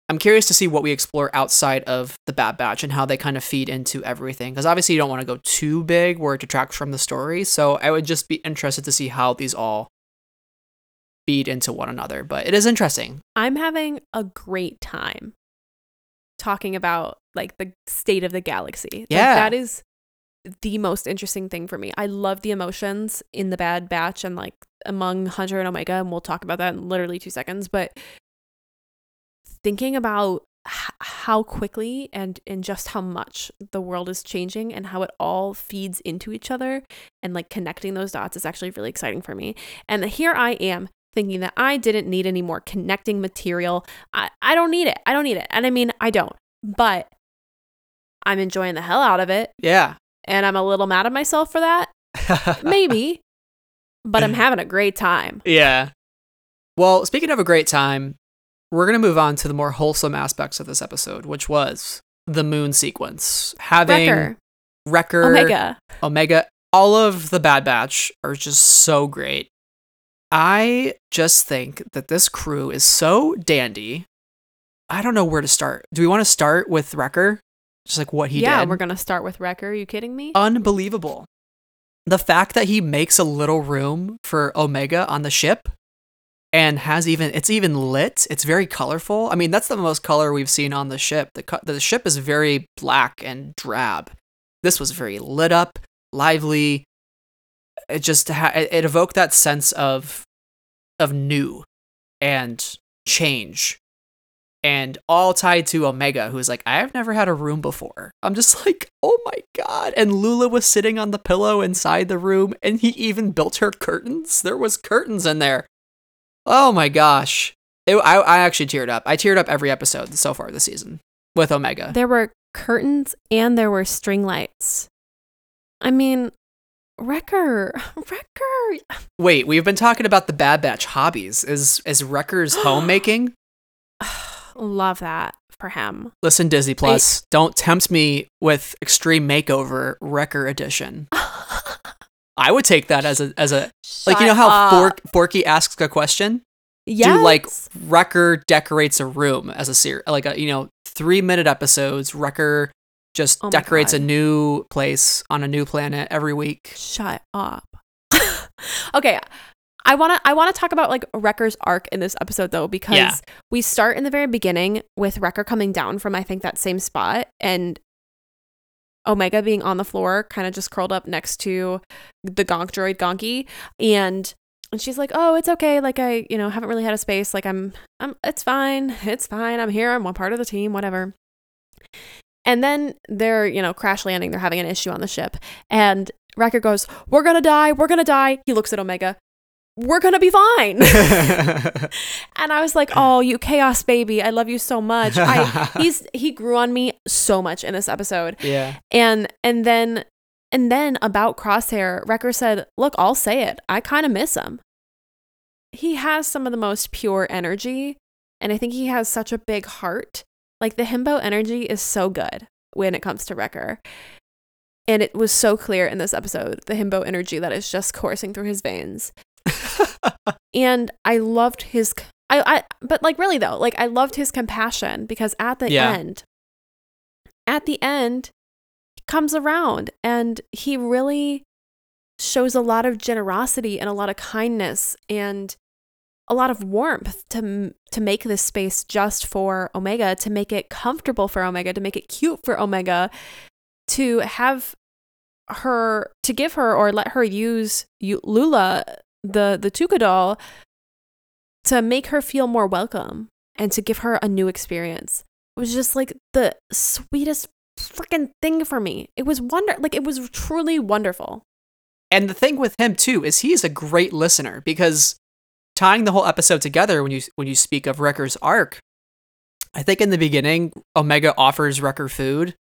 [0.10, 3.18] I'm curious to see what we explore outside of the Bad Batch and how they
[3.18, 4.54] kind of feed into everything.
[4.54, 7.44] Because obviously you don't want to go too big where it detracts from the story.
[7.44, 9.90] So I would just be interested to see how these all
[11.28, 12.24] feed into one another.
[12.24, 13.20] But it is interesting.
[13.36, 15.34] I'm having a great time
[16.40, 18.90] talking about like the state of the galaxy.
[19.02, 19.36] Like, Yeah.
[19.36, 19.84] that is
[20.62, 21.92] the most interesting thing for me.
[21.98, 24.54] I love the emotions in the Bad Batch and like
[24.86, 27.68] among Hunter and Omega, and we'll talk about that in literally two seconds.
[27.70, 27.98] But
[29.64, 34.88] thinking about h- how quickly and and just how much the world is changing and
[34.88, 36.84] how it all feeds into each other
[37.24, 39.56] and like connecting those dots is actually really exciting for me.
[39.90, 43.86] And here I am thinking that I didn't need any more connecting material.
[44.14, 45.00] I, I don't need it.
[45.06, 45.48] I don't need it.
[45.50, 46.34] And I mean, I don't.
[46.64, 47.10] But
[48.28, 49.52] I'm enjoying the hell out of it.
[49.60, 49.96] Yeah.
[50.26, 51.90] And I'm a little mad at myself for that.
[52.64, 53.22] Maybe.
[54.04, 55.42] but I'm having a great time.
[55.46, 55.90] yeah.
[56.78, 58.16] Well, speaking of a great time,
[58.72, 62.02] we're going to move on to the more wholesome aspects of this episode, which was
[62.28, 63.56] the moon sequence.
[63.58, 64.38] Having Wrecker,
[64.86, 65.78] Wrecker, Omega.
[66.04, 69.48] Omega, all of the Bad Batch are just so great.
[70.32, 74.06] I just think that this crew is so dandy.
[74.90, 75.86] I don't know where to start.
[75.94, 77.40] Do we want to start with Wrecker?
[77.88, 78.70] Just like what he yeah, did?
[78.70, 79.70] we're going to start with Wrecker.
[79.70, 80.34] Are you kidding me?
[80.36, 81.26] Unbelievable.
[82.06, 85.70] The fact that he makes a little room for Omega on the ship
[86.52, 88.28] and has even it's even lit.
[88.30, 89.30] It's very colorful.
[89.32, 91.30] I mean, that's the most color we've seen on the ship.
[91.34, 94.12] The co- the ship is very black and drab.
[94.64, 95.80] This was very lit up,
[96.12, 96.84] lively.
[97.88, 100.24] It just ha- it evoked that sense of
[101.00, 101.64] of new
[102.20, 102.78] and
[103.08, 103.80] change
[104.68, 108.12] and all tied to Omega, who's like, I've never had a room before.
[108.22, 109.94] I'm just like, oh my god.
[109.96, 113.72] And Lula was sitting on the pillow inside the room, and he even built her
[113.72, 114.42] curtains.
[114.42, 115.68] There was curtains in there.
[116.46, 117.54] Oh my gosh.
[117.86, 119.04] It, I, I actually teared up.
[119.06, 121.00] I teared up every episode so far this season
[121.34, 121.92] with Omega.
[121.94, 124.90] There were curtains and there were string lights.
[125.80, 126.32] I mean,
[127.00, 129.00] Wrecker, Wrecker.
[129.18, 131.46] Wait, we've been talking about the Bad Batch hobbies.
[131.46, 133.34] Is is Wrecker's homemaking?
[134.58, 136.12] Love that for him.
[136.24, 141.08] Listen, Disney Plus, don't tempt me with Extreme Makeover Wrecker Edition.
[142.38, 143.72] I would take that as a as a
[144.06, 144.70] like you know how.
[144.70, 146.42] Fork, Forky asks a question.
[146.86, 147.18] yes.
[147.18, 147.48] Do like
[147.88, 152.14] Wrecker decorates a room as a series, like a you know three minute episodes.
[152.14, 152.72] Wrecker
[153.16, 156.74] just Oh decorates a new place on a new planet every week.
[156.76, 157.66] Shut up.
[158.94, 159.20] okay.
[159.88, 162.68] I want to I want to talk about like Wrecker's arc in this episode though
[162.68, 163.16] because Yeah.
[163.50, 166.78] we start in the very beginning with Wrecker coming down from I think that same
[166.78, 167.80] spot and
[169.08, 171.82] Omega being on the floor kind of just curled up next to
[172.24, 173.48] the gonk droid Gonky
[173.80, 174.34] and
[174.70, 175.80] and she's like, "Oh, it's okay.
[175.80, 177.34] Like I, you know, haven't really had a space.
[177.34, 177.72] Like I'm
[178.02, 178.94] I'm it's fine.
[179.04, 179.62] It's fine.
[179.62, 179.92] I'm here.
[179.94, 181.16] I'm one part of the team, whatever."
[182.44, 184.32] And then they're, you know, crash landing.
[184.32, 185.38] They're having an issue on the ship.
[185.70, 187.72] And Wrecker goes, We're going to die.
[187.74, 188.40] We're going to die.
[188.46, 189.18] He looks at Omega.
[189.78, 190.82] We're to be fine.
[192.36, 194.22] and I was like, Oh, you chaos baby.
[194.22, 195.18] I love you so much.
[195.18, 198.36] I, he's, he grew on me so much in this episode.
[198.42, 198.80] yeah.
[198.92, 200.04] And, and then,
[200.52, 203.60] and then about Crosshair, Wrecker said, Look, I'll say it.
[203.70, 204.60] I kind of miss him.
[205.72, 207.98] He has some of the most pure energy.
[208.42, 210.24] And I think he has such a big heart.
[210.60, 213.80] Like the himbo energy is so good when it comes to Wrecker.
[214.88, 218.34] And it was so clear in this episode, the himbo energy that is just coursing
[218.34, 219.12] through his veins.
[220.54, 221.94] And I loved his
[222.30, 225.92] I, I but like really though, like I loved his compassion because at the Yeah.
[225.94, 226.24] end
[227.46, 228.32] at the end
[228.96, 231.44] he comes around and he really
[232.20, 235.56] shows a lot of generosity and a lot of kindness and
[236.28, 240.70] a lot of warmth to to make this space just for Omega, to make it
[240.70, 243.10] comfortable for Omega, to make it cute for Omega,
[243.90, 244.76] to have
[245.50, 248.84] her to give her or let her use Lula
[249.24, 250.40] the the Tooka doll
[251.66, 255.24] to make her feel more welcome and to give her a new experience.
[255.56, 257.48] It was just like the sweetest
[257.78, 259.10] freaking thing for me.
[259.16, 261.44] It was wonder like it was truly wonderful.
[262.10, 265.18] And the thing with him too is he's a great listener because
[265.76, 268.80] tying the whole episode together when you when you speak of Wrecker's arc,
[269.74, 272.56] I think in the beginning Omega offers Wrecker food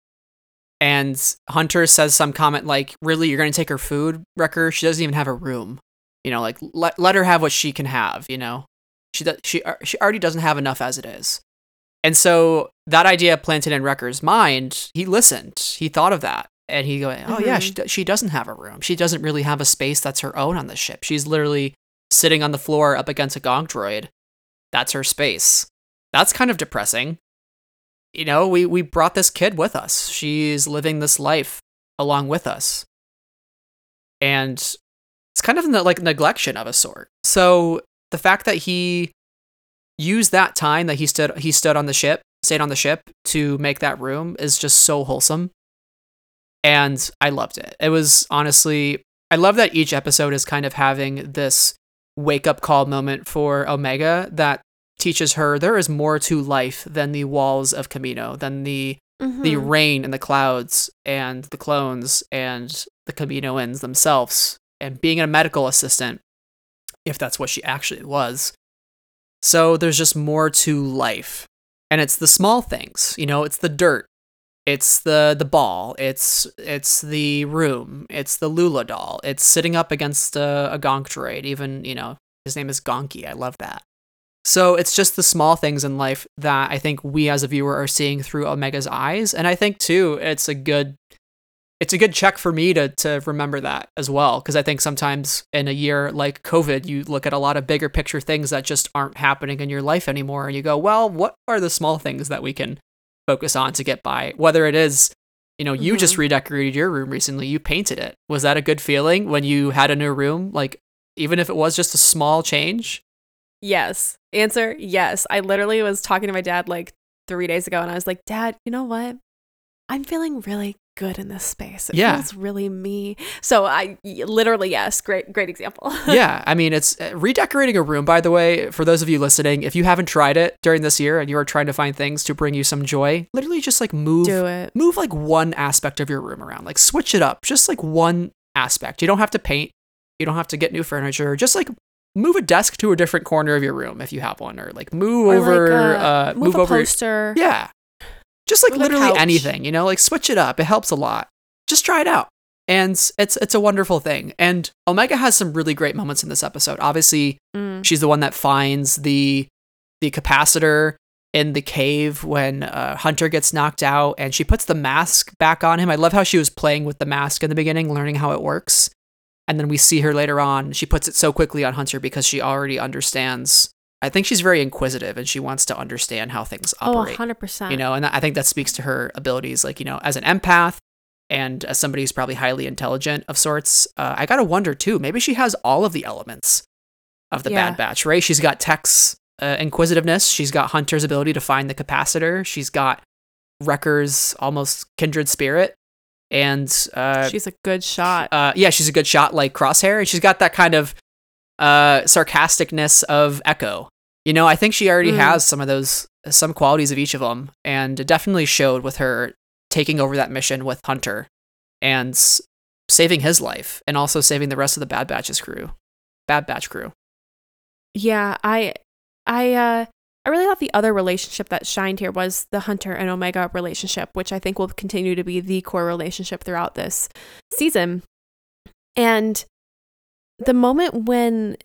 [0.80, 4.70] and Hunter says some comment like, "Really, you're going to take her food, Wrecker?
[4.70, 5.80] She doesn't even have a room.
[6.26, 8.66] You know, like let let her have what she can have, you know.
[9.14, 11.40] She does, she uh, she already doesn't have enough as it is."
[12.02, 15.58] And so that idea planted in Wrecker's mind, he listened.
[15.78, 16.48] He thought of that.
[16.68, 17.82] And he go, oh yeah, Mhm.
[17.84, 18.80] she, she doesn't have a room.
[18.80, 21.04] She doesn't really have a space that's her own on the ship.
[21.04, 21.74] She's literally
[22.10, 24.08] sitting on the floor up against a gonk droid.
[24.72, 25.66] That's her space.
[26.12, 27.18] That's kind of depressing.
[28.12, 30.08] You know, we, we brought this kid with us.
[30.08, 31.60] She's living this life
[32.00, 32.84] along with us.
[34.20, 34.74] And
[35.46, 37.08] kind of like neglection of a sort.
[37.24, 37.80] So
[38.10, 39.12] the fact that he
[39.96, 43.00] used that time that he stood he stood on the ship stayed on the ship
[43.24, 45.50] to make that room is just so wholesome.
[46.62, 47.74] And I loved it.
[47.80, 51.74] It was honestly, I love that each episode is kind of having this
[52.16, 54.60] wake up call moment for Omega that
[54.98, 59.42] teaches her there is more to life than the walls of Kamino, than the Mhm.
[59.42, 65.26] the rain and the clouds and the clones and the Kaminoans themselves and being a
[65.26, 66.20] medical assistant,
[67.04, 68.52] if that's what she actually was.
[69.42, 71.46] So there's just more to life.
[71.90, 74.06] And it's the small things, you know, it's the dirt.
[74.66, 75.94] It's the the ball.
[75.96, 78.04] It's it's the room.
[78.10, 79.20] It's the Lula doll.
[79.22, 81.44] It's sitting up against a, a Gonk droid.
[81.44, 83.26] Even you know his name is Gonky.
[83.26, 83.82] I love that.
[84.44, 87.76] So it's just the small things in life that I think we as a viewer
[87.76, 90.96] are seeing through Omega's eyes, and I think too it's a good
[91.80, 94.80] it's a good check for me to to remember that as well because I think
[94.80, 98.50] sometimes in a year like COVID, you look at a lot of bigger picture things
[98.50, 101.70] that just aren't happening in your life anymore, and you go, well, what are the
[101.70, 102.80] small things that we can
[103.26, 104.32] focus on to get by?
[104.36, 105.12] Whether it is
[105.58, 106.22] you know, you just mm-hmm.
[106.22, 107.46] redecorated your room recently.
[107.46, 108.14] You painted it.
[108.28, 110.50] Was that a good feeling when you had a new room?
[110.52, 110.80] Like,
[111.16, 113.02] even if it was just a small change?
[113.62, 114.18] Yes.
[114.32, 115.26] Answer yes.
[115.30, 116.92] I literally was talking to my dad like
[117.26, 119.16] three days ago and I was like, Dad, you know what?
[119.88, 121.88] I'm feeling really good in this space.
[121.90, 122.16] It Yeah.
[122.16, 123.16] feels really me.
[123.40, 125.00] So I literally, yes.
[125.00, 125.92] Great, great example.
[126.08, 129.18] yeah, I mean, it's uh, redecorating a room, by the way, for those of you
[129.18, 131.94] listening, if you haven't tried it during this year and you are trying to find
[131.94, 134.72] things to bring you some joy, literally just like move Do it.
[134.74, 136.64] move like one aspect of your room around.
[136.64, 139.02] Like switch it up, just like one aspect.
[139.02, 139.70] You don't have to paint,
[140.18, 141.36] you don't have to get new furniture.
[141.36, 141.68] Just like
[142.14, 144.70] move a desk to a different corner of your room if you have one or
[144.72, 147.34] like move Or over like, uh, move, move a over poster.
[147.36, 147.68] Yeah.
[148.48, 149.18] Just like literally couch.
[149.18, 150.60] anything, you know, like switch it up.
[150.60, 151.28] It helps a lot.
[151.66, 152.28] Just try it out.
[152.68, 154.32] And it's it's a wonderful thing.
[154.38, 156.78] And Omega has some really great moments in this episode.
[156.80, 157.84] Obviously, Mm.
[157.84, 159.46] she's the one that finds the
[160.00, 160.94] the capacitor
[161.32, 165.62] in the cave when uh, Hunter gets knocked out and she puts the mask back
[165.64, 165.90] on him.
[165.90, 168.42] I love how she was playing with the mask in the beginning, learning how it
[168.42, 168.90] works.
[169.48, 172.26] And then we see her later on, she puts it so quickly on Hunter because
[172.26, 173.70] she already understands.
[174.02, 177.36] I think she's very inquisitive and she wants to understand how things Oh, operate hundred
[177.38, 177.70] percent.
[177.72, 180.22] you know and i think that speaks to her abilities like you know as an
[180.24, 180.76] empath
[181.30, 185.18] and as somebody who's probably highly intelligent of sorts uh, i gotta wonder too maybe
[185.18, 186.62] she has all of the elements
[187.32, 187.70] of the Yeah.
[187.70, 191.74] bad batch right she's got tech's uh, inquisitiveness she's got hunter's ability to find the
[191.74, 193.02] capacitor she's got
[193.62, 195.74] wrecker's almost kindred spirit
[196.30, 198.32] and uh, She's a good shot.
[198.32, 200.92] uh, yeah, she's a good shot like Crosshair, and she's got that kind of
[201.58, 203.88] uh, sarcasticness of Echo.
[204.24, 205.18] You know, I think she already Mm.
[205.18, 208.96] has some of those, some qualities of each of them, and it definitely showed with
[208.96, 209.34] her
[209.70, 211.28] taking over that mission with Hunter
[211.80, 212.40] and s-
[212.90, 215.70] saving his life, and also saving the rest of the Bad Batch's crew,
[216.26, 216.92] Bad Batch crew.
[217.94, 218.74] Yeah, I
[219.26, 219.86] I uh
[220.24, 224.10] I really thought the other relationship that shined here was the Hunter and Omega relationship,
[224.14, 227.08] which I think will continue to be the core relationship throughout this
[227.54, 228.02] season.
[228.96, 229.44] And
[230.38, 231.56] the moment when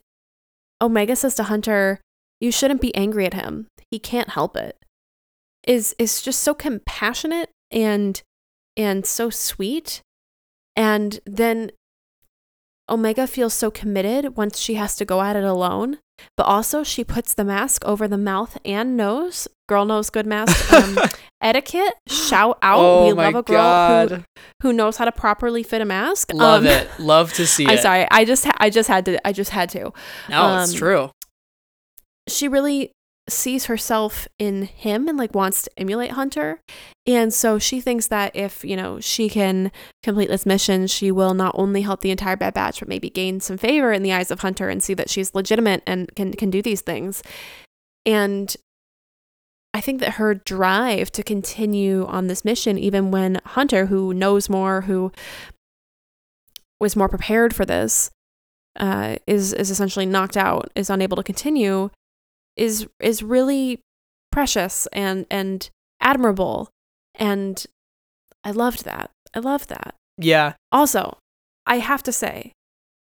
[0.81, 2.01] Omega says to Hunter,
[2.39, 3.67] "You shouldn't be angry at him.
[3.89, 4.77] He can't help it."
[5.67, 8.21] is is just so compassionate and
[8.77, 10.01] and so sweet.
[10.75, 11.71] And then
[12.89, 15.99] Omega feels so committed once she has to go at it alone,
[16.37, 19.47] but also she puts the mask over the mouth and nose.
[19.67, 20.97] Girl knows good mask um,
[21.41, 21.93] etiquette.
[22.09, 22.79] Shout out!
[22.79, 24.23] oh we love a girl who,
[24.61, 26.31] who knows how to properly fit a mask.
[26.33, 27.81] love Um, it, love to see I'm it.
[27.81, 28.05] sorry.
[28.11, 29.93] I just ha- I just had to I just had to.
[30.29, 31.11] No, it's um, true.
[32.27, 32.91] She really
[33.31, 36.61] sees herself in him and like wants to emulate Hunter.
[37.07, 39.71] And so she thinks that if, you know, she can
[40.03, 43.39] complete this mission, she will not only help the entire Bad Batch, but maybe gain
[43.39, 46.49] some favor in the eyes of Hunter and see that she's legitimate and can can
[46.49, 47.23] do these things.
[48.05, 48.55] And
[49.73, 54.49] I think that her drive to continue on this mission, even when Hunter, who knows
[54.49, 55.11] more, who
[56.79, 58.11] was more prepared for this,
[58.77, 61.89] uh, is is essentially knocked out, is unable to continue,
[62.55, 63.81] is is really
[64.31, 66.69] precious and and admirable,
[67.15, 67.65] and
[68.43, 69.11] I loved that.
[69.33, 69.95] I loved that.
[70.17, 71.17] Yeah, Also,
[71.65, 72.51] I have to say,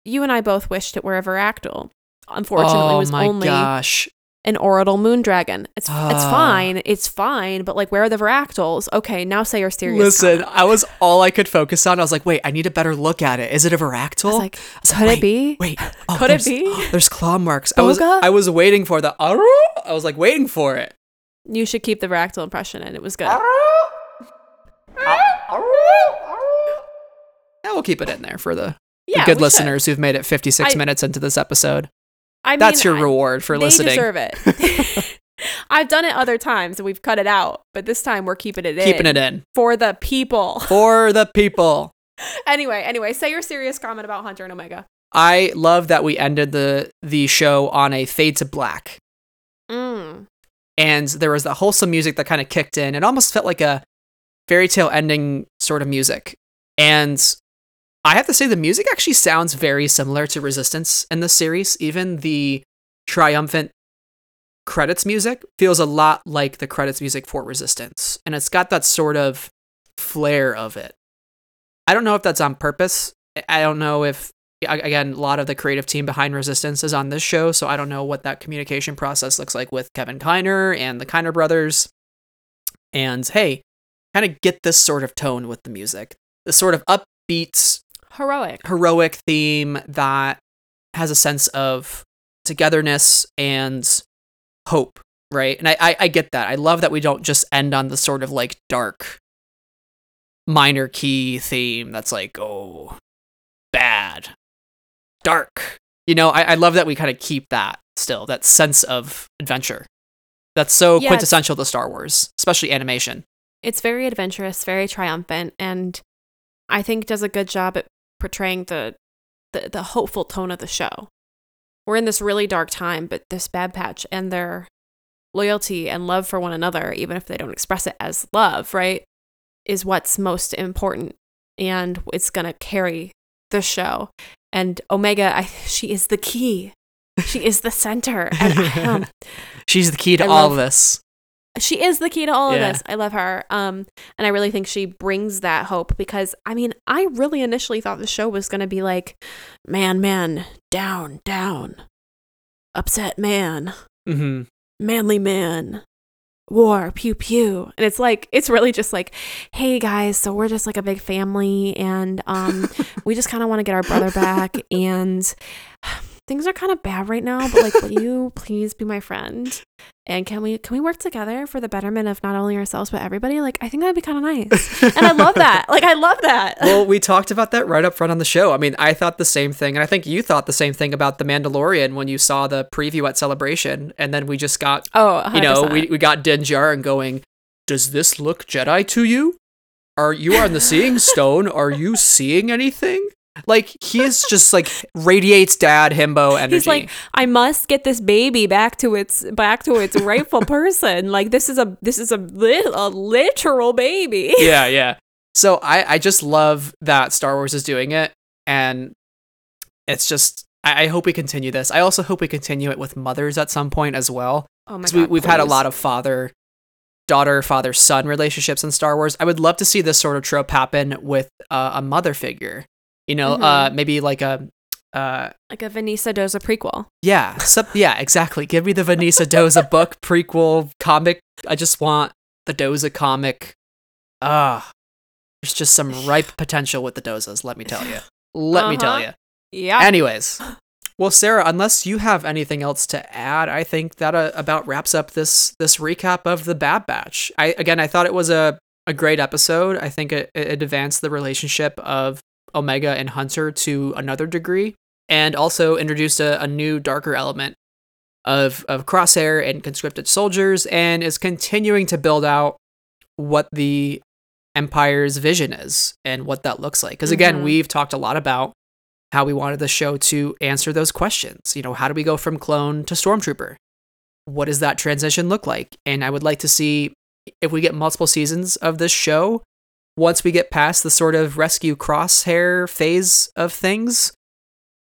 [0.03, 1.89] you and I both wished it were a Varactyl.
[2.27, 4.09] Unfortunately, oh it was my only gosh.
[4.47, 5.67] An Orital Moon Dragon.
[5.75, 6.31] It's it's Ah.
[6.31, 6.81] fine.
[6.85, 7.63] It's fine.
[7.63, 8.87] But like, where are the Varactyls?
[8.93, 9.99] Okay, now say your serious.
[9.99, 10.57] Listen, comment.
[10.57, 11.99] I was all I could focus on.
[11.99, 13.51] I was like, wait, I need a better look at it.
[13.51, 14.39] Is it a Varactyl?
[14.39, 15.57] like, was like, could wait, it be?
[15.59, 16.87] Wait, oh, Could it be?
[16.91, 17.73] There's claw marks.
[17.77, 19.13] I was I was waiting for the.
[19.19, 19.35] I
[19.91, 20.93] was like waiting for it.
[21.49, 22.95] You should keep the Varactyl impression in.
[22.95, 23.27] It was good.
[27.63, 28.75] Yeah, we'll keep it in there for the,
[29.07, 29.41] the good we should.
[29.41, 31.89] listeners who've made it 56 I- minutes into this episode.
[32.47, 33.89] I mean, That's your I- reward for they listening.
[33.89, 35.19] deserve it.
[35.69, 38.65] I've done it other times and we've cut it out, but this time we're keeping
[38.65, 38.83] it in.
[38.85, 40.59] Keeping it in for the people.
[40.67, 41.91] for the people.
[42.47, 44.85] anyway, anyway, say your serious comment about Hunter and Omega.
[45.13, 48.97] I love that we ended the the show on a fade to black.
[49.69, 50.25] Mm.
[50.77, 52.95] and there was that wholesome music that kind of kicked in.
[52.95, 53.83] It almost felt like a
[54.47, 56.35] fairy tale ending sort of music.
[56.77, 57.21] And
[58.03, 61.75] I have to say, the music actually sounds very similar to Resistance in this series.
[61.79, 62.63] Even the
[63.05, 63.71] triumphant
[64.65, 68.19] credits music feels a lot like the credits music for Resistance.
[68.25, 69.49] And it's got that sort of
[69.97, 70.93] flair of it.
[71.85, 73.13] I don't know if that's on purpose.
[73.49, 74.31] I don't know if
[74.67, 77.77] again, a lot of the creative team behind Resistance is on this show, so I
[77.77, 81.89] don't know what that communication process looks like with Kevin Kiner and the Kiner brothers.
[82.93, 83.61] And hey,
[84.13, 87.81] kind of get this sort of tone with the music, this sort of upbeat,
[88.17, 88.65] Heroic.
[88.67, 90.39] heroic theme that
[90.93, 92.03] has a sense of
[92.45, 94.01] togetherness and
[94.67, 94.99] hope,
[95.31, 95.57] right?
[95.59, 96.47] And I, I, I get that.
[96.47, 99.19] I love that we don't just end on the sort of like dark
[100.47, 102.97] minor key theme that's like, oh,
[103.71, 104.29] bad,
[105.23, 105.77] dark.
[106.07, 109.27] You know, I, I love that we kind of keep that still, that sense of
[109.39, 109.85] adventure.
[110.55, 113.25] That's so Yeah, quintessential to Star Wars, especially animation.
[113.61, 115.99] It's very adventurous, very triumphant, and
[116.69, 117.85] I think does a good job at
[118.19, 118.95] portraying the,
[119.53, 121.09] the the hopeful tone of the show.
[121.85, 124.67] We're in this really dark time, but this Bad Batch and their
[125.33, 129.03] loyalty and love for one another, even if they don't express it as love, right,
[129.65, 131.15] is what's most important,
[131.57, 133.11] and it's gonna carry
[133.51, 134.09] the show.
[134.51, 136.73] And Omega, I, she is the key.
[137.25, 139.05] She is the center, and um,
[139.67, 140.99] She's the key to I all love- of this.
[141.59, 142.67] She is the key to all Yeah.
[142.67, 142.83] of this.
[142.87, 143.43] I love her.
[143.49, 143.85] Um,
[144.17, 147.99] and I really think she brings that hope because I mean, I really initially thought
[147.99, 149.15] the show was gonna be like,
[149.67, 151.75] man, man, down, down,
[152.75, 153.73] upset man,
[154.07, 154.43] hmm
[154.79, 155.81] manly man,
[156.49, 157.71] war, pew pew.
[157.77, 159.13] And it's like it's really just like,
[159.53, 162.69] hey guys, so we're just like a big family and um
[163.05, 165.33] we just kinda wanna get our brother back and
[166.27, 169.61] things are kind of bad right now, but like will you please be my friend?
[170.05, 173.01] And can we can we work together for the betterment of not only ourselves but
[173.01, 173.41] everybody?
[173.41, 174.83] Like I think that'd be kind of nice.
[174.83, 175.65] And I love that.
[175.77, 176.57] Like I love that.
[176.61, 178.51] well, we talked about that right up front on the show.
[178.51, 180.91] I mean, I thought the same thing, and I think you thought the same thing
[180.93, 184.87] about The Mandalorian when you saw the preview at Celebration, and then we just got,
[184.95, 185.35] oh, 100%.
[185.35, 187.21] you know, we, we got Din Djarin going,
[187.67, 189.37] does this look Jedi to you?
[189.97, 191.47] Are you on the Seeing Stone?
[191.47, 193.07] Are you seeing anything?
[193.45, 196.55] Like, he is just like radiates dad himbo energy.
[196.55, 201.11] He's like, I must get this baby back to its back to its rightful person.
[201.11, 204.33] Like this is a this is a, li- a literal baby.
[204.39, 204.97] yeah, yeah.
[205.35, 208.11] So I, I just love that Star Wars is doing it,
[208.47, 208.93] and
[209.87, 211.69] it's just I, I hope we continue this.
[211.69, 214.87] I also hope we continue it with mothers at some point as well, Oh my
[214.87, 214.93] god.
[214.95, 216.31] we, we've had a lot of father
[217.07, 219.15] daughter, father son relationships in Star Wars.
[219.19, 222.65] I would love to see this sort of trope happen with uh, a mother figure.
[223.07, 224.47] You know, uh, maybe like a.
[224.93, 226.87] Uh, like a Vanessa Doza prequel.
[227.01, 228.45] yeah, sub- yeah, exactly.
[228.45, 231.19] Give me the Vanessa Doza book prequel comic.
[231.47, 232.13] I just want
[232.45, 233.53] the Doza comic.
[234.21, 234.71] Ah,
[235.41, 237.43] there's just some ripe potential with the Dozas.
[237.43, 237.97] Let me tell you.
[238.33, 239.11] Let me tell Uh-huh.
[239.51, 239.65] you.
[239.67, 239.81] Yeah.
[239.83, 240.41] Anyways,
[240.97, 244.95] well, Sarah, unless you have anything else to add, I think that uh, about wraps
[244.95, 247.31] up this this recap of the Bad Batch.
[247.37, 249.77] I again, I thought it was a a great episode.
[249.77, 252.19] I think it, it advanced the relationship of
[252.55, 254.75] Omega and Hunter to another degree,
[255.09, 257.55] and also introduced a, a new darker element
[258.25, 262.57] of of Crosshair and conscripted soldiers, and is continuing to build out
[263.15, 264.01] what the
[264.55, 266.91] Empire's vision is and what that looks like.
[266.93, 267.43] Because again, Mhm.
[267.43, 268.53] we've talked a lot about
[269.11, 271.55] how we wanted the show to answer those questions.
[271.55, 273.55] You know, how do we go from clone to stormtrooper?
[274.25, 275.77] What does that transition look like?
[275.85, 276.93] And I would like to see
[277.41, 279.43] if we get multiple seasons of this show,
[279.97, 284.13] once we get past the sort of rescue crosshair phase of things,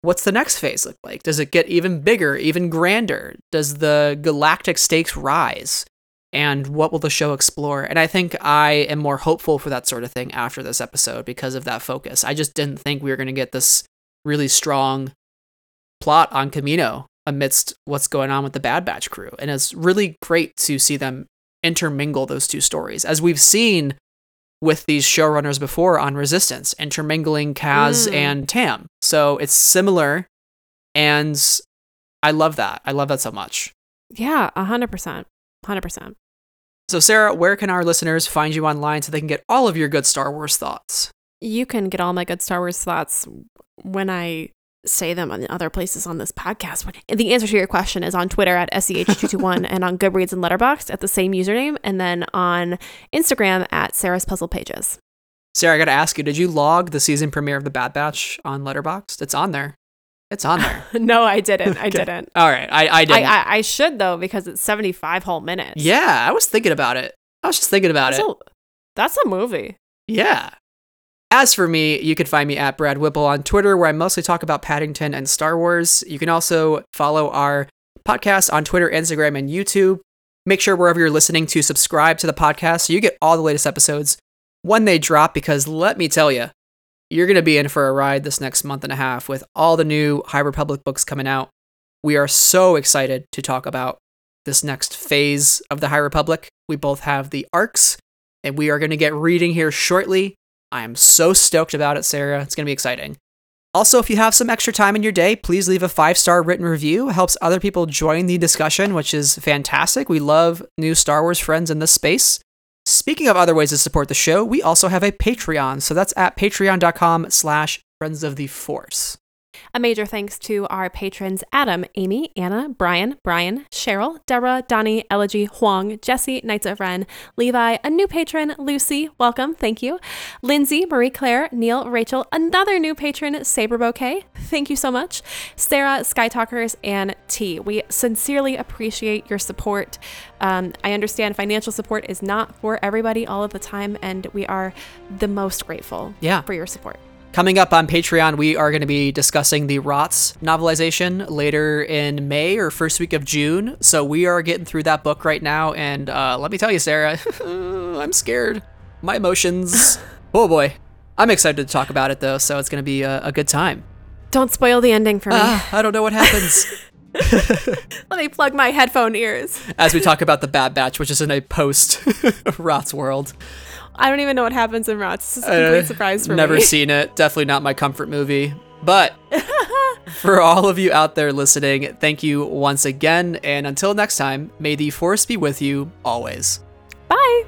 [0.01, 1.24] what's the next phase look like?
[1.24, 3.36] Does it get even bigger, even grander?
[3.51, 5.86] Does the galactic stakes rise?
[6.34, 7.84] And what will the show explore?
[7.84, 11.26] And I think I am more hopeful for that sort of thing after this episode
[11.26, 12.24] because of that focus.
[12.24, 13.84] I just didn't think we were going to get this
[14.26, 15.11] really strong
[16.01, 19.30] plot on Kamino amidst what's going on with the Bad Batch crew.
[19.38, 21.28] And it's really great to see them
[21.61, 23.93] intermingle those two stories, as we've seen
[24.64, 28.14] with these showrunners before on Resistance, intermingling Kaz Mm.
[28.14, 28.88] and Tam.
[29.01, 30.28] So it's similar,
[30.95, 31.36] and
[32.24, 32.82] I love that.
[32.86, 33.74] I love that so much.
[34.09, 35.28] Yeah, a hundred percent.
[35.66, 36.16] Hundred percent.
[36.89, 39.76] So, Sarah, where can our listeners find you online so they can get all of
[39.78, 41.11] your good Star Wars thoughts?
[41.41, 43.28] You can get all my good Star Wars thoughts
[43.82, 44.49] when I
[44.86, 46.94] say them in other places on this podcast.
[47.08, 50.44] And the answer to your question is on Twitter at SEH221 and on Goodreads and
[50.44, 52.78] Letterboxd at the same username, and then on
[53.14, 55.00] Instagram at Sarah's Puzzle Pages.
[55.56, 57.94] Sarah, I got to ask you, did you log the season premiere of The Bad
[57.94, 59.22] Batch on Letterboxd?
[59.22, 59.76] It's on there.
[60.32, 60.84] It's on there.
[60.94, 61.78] no, I didn't.
[61.78, 61.90] I Okay.
[61.92, 62.30] didn't.
[62.36, 63.12] All right, I I I, did.
[63.18, 65.74] I, I should though because it's 75 whole minutes.
[65.76, 67.14] yeah, I was thinking about it.
[67.44, 68.30] I was just thinking about That's it.
[68.30, 68.36] a,
[68.96, 69.78] that's a movie.
[70.08, 70.50] Yeah.
[71.36, 74.22] As for me, you can find me at Brad Whipple on Twitter, where I mostly
[74.22, 76.04] talk about Paddington and Star Wars.
[76.08, 77.68] You can also follow our
[78.08, 80.00] podcast on Twitter, Instagram, and YouTube.
[80.46, 83.42] Make sure wherever you're listening to subscribe to the podcast so you get all the
[83.42, 84.16] latest episodes
[84.62, 85.34] when they drop.
[85.34, 86.52] Because let me tell you,
[87.10, 89.44] you're going to be in for a ride this next month and a half with
[89.56, 91.50] all the new High Republic books coming out.
[92.04, 93.98] We are so excited to talk about
[94.46, 96.48] this next phase of the High Republic.
[96.70, 97.98] We both have the arcs,
[98.44, 100.36] and we are going to get reading here shortly.
[100.74, 102.42] I am so stoked about it, Sarah.
[102.42, 103.18] It's going to be exciting.
[103.76, 106.42] Also, if you have some extra time in your day, please leave a five star
[106.42, 107.10] written review.
[107.10, 110.10] It helps other people join the discussion, which is fantastic.
[110.10, 112.40] We love new Star Wars friends in this space.
[112.86, 115.82] Speaking of other ways to support the show, we also have a Patreon.
[115.82, 119.18] So that's at patreon.com slash friends of the force.
[119.74, 125.45] A major thanks to our patrons Adam, Amy, Anna, Brian, Brian, Cheryl, Deborah, Donnie, Elegy,
[125.45, 127.05] Huang, Jesse, Knights of Ren,
[127.38, 129.99] Levi, a new patron, Lucy, welcome, thank you,
[130.41, 135.22] Lindsay, Marie Claire, Neil, Rachel, another new patron, Saber Bouquet, thank you so much,
[135.55, 137.59] Sarah, Skytalkers, and T.
[137.59, 139.97] We sincerely appreciate your support.
[140.41, 144.45] Um, I understand financial support is not for everybody all of the time, and we
[144.45, 144.74] are
[145.20, 146.41] the most grateful Yeah.
[146.41, 146.97] for your support.
[147.34, 152.28] Coming up on Patreon, we are going to be discussing the Rots novelization later in
[152.28, 153.76] May or first week of June.
[153.82, 155.74] So we are getting through that book right now.
[155.74, 158.62] And uh, let me tell you, Sarah, I'm scared.
[159.02, 159.98] My emotions.
[160.36, 160.76] oh boy.
[161.18, 162.38] I'm excited to talk about it though.
[162.38, 163.84] So it's going to be a, a good time.
[164.30, 165.38] Don't spoil the ending for me.
[165.40, 166.68] Ah, I don't know what happens
[168.10, 169.60] Let me plug my headphone ears.
[169.78, 172.00] as we talk about the Bad Batch, which is in a post
[172.60, 173.34] Rots world.
[173.96, 175.38] I don't even know what happens in Rats.
[175.38, 176.58] Is a complete Uh, surprise for Never me.
[176.60, 177.16] Never seen it.
[177.16, 178.54] Definitely not my comfort movie.
[178.84, 179.14] But
[180.22, 183.38] for all of you out there listening, thank you once again.
[183.44, 186.60] And until next time, may the force be with you always.
[187.08, 187.44] Bye.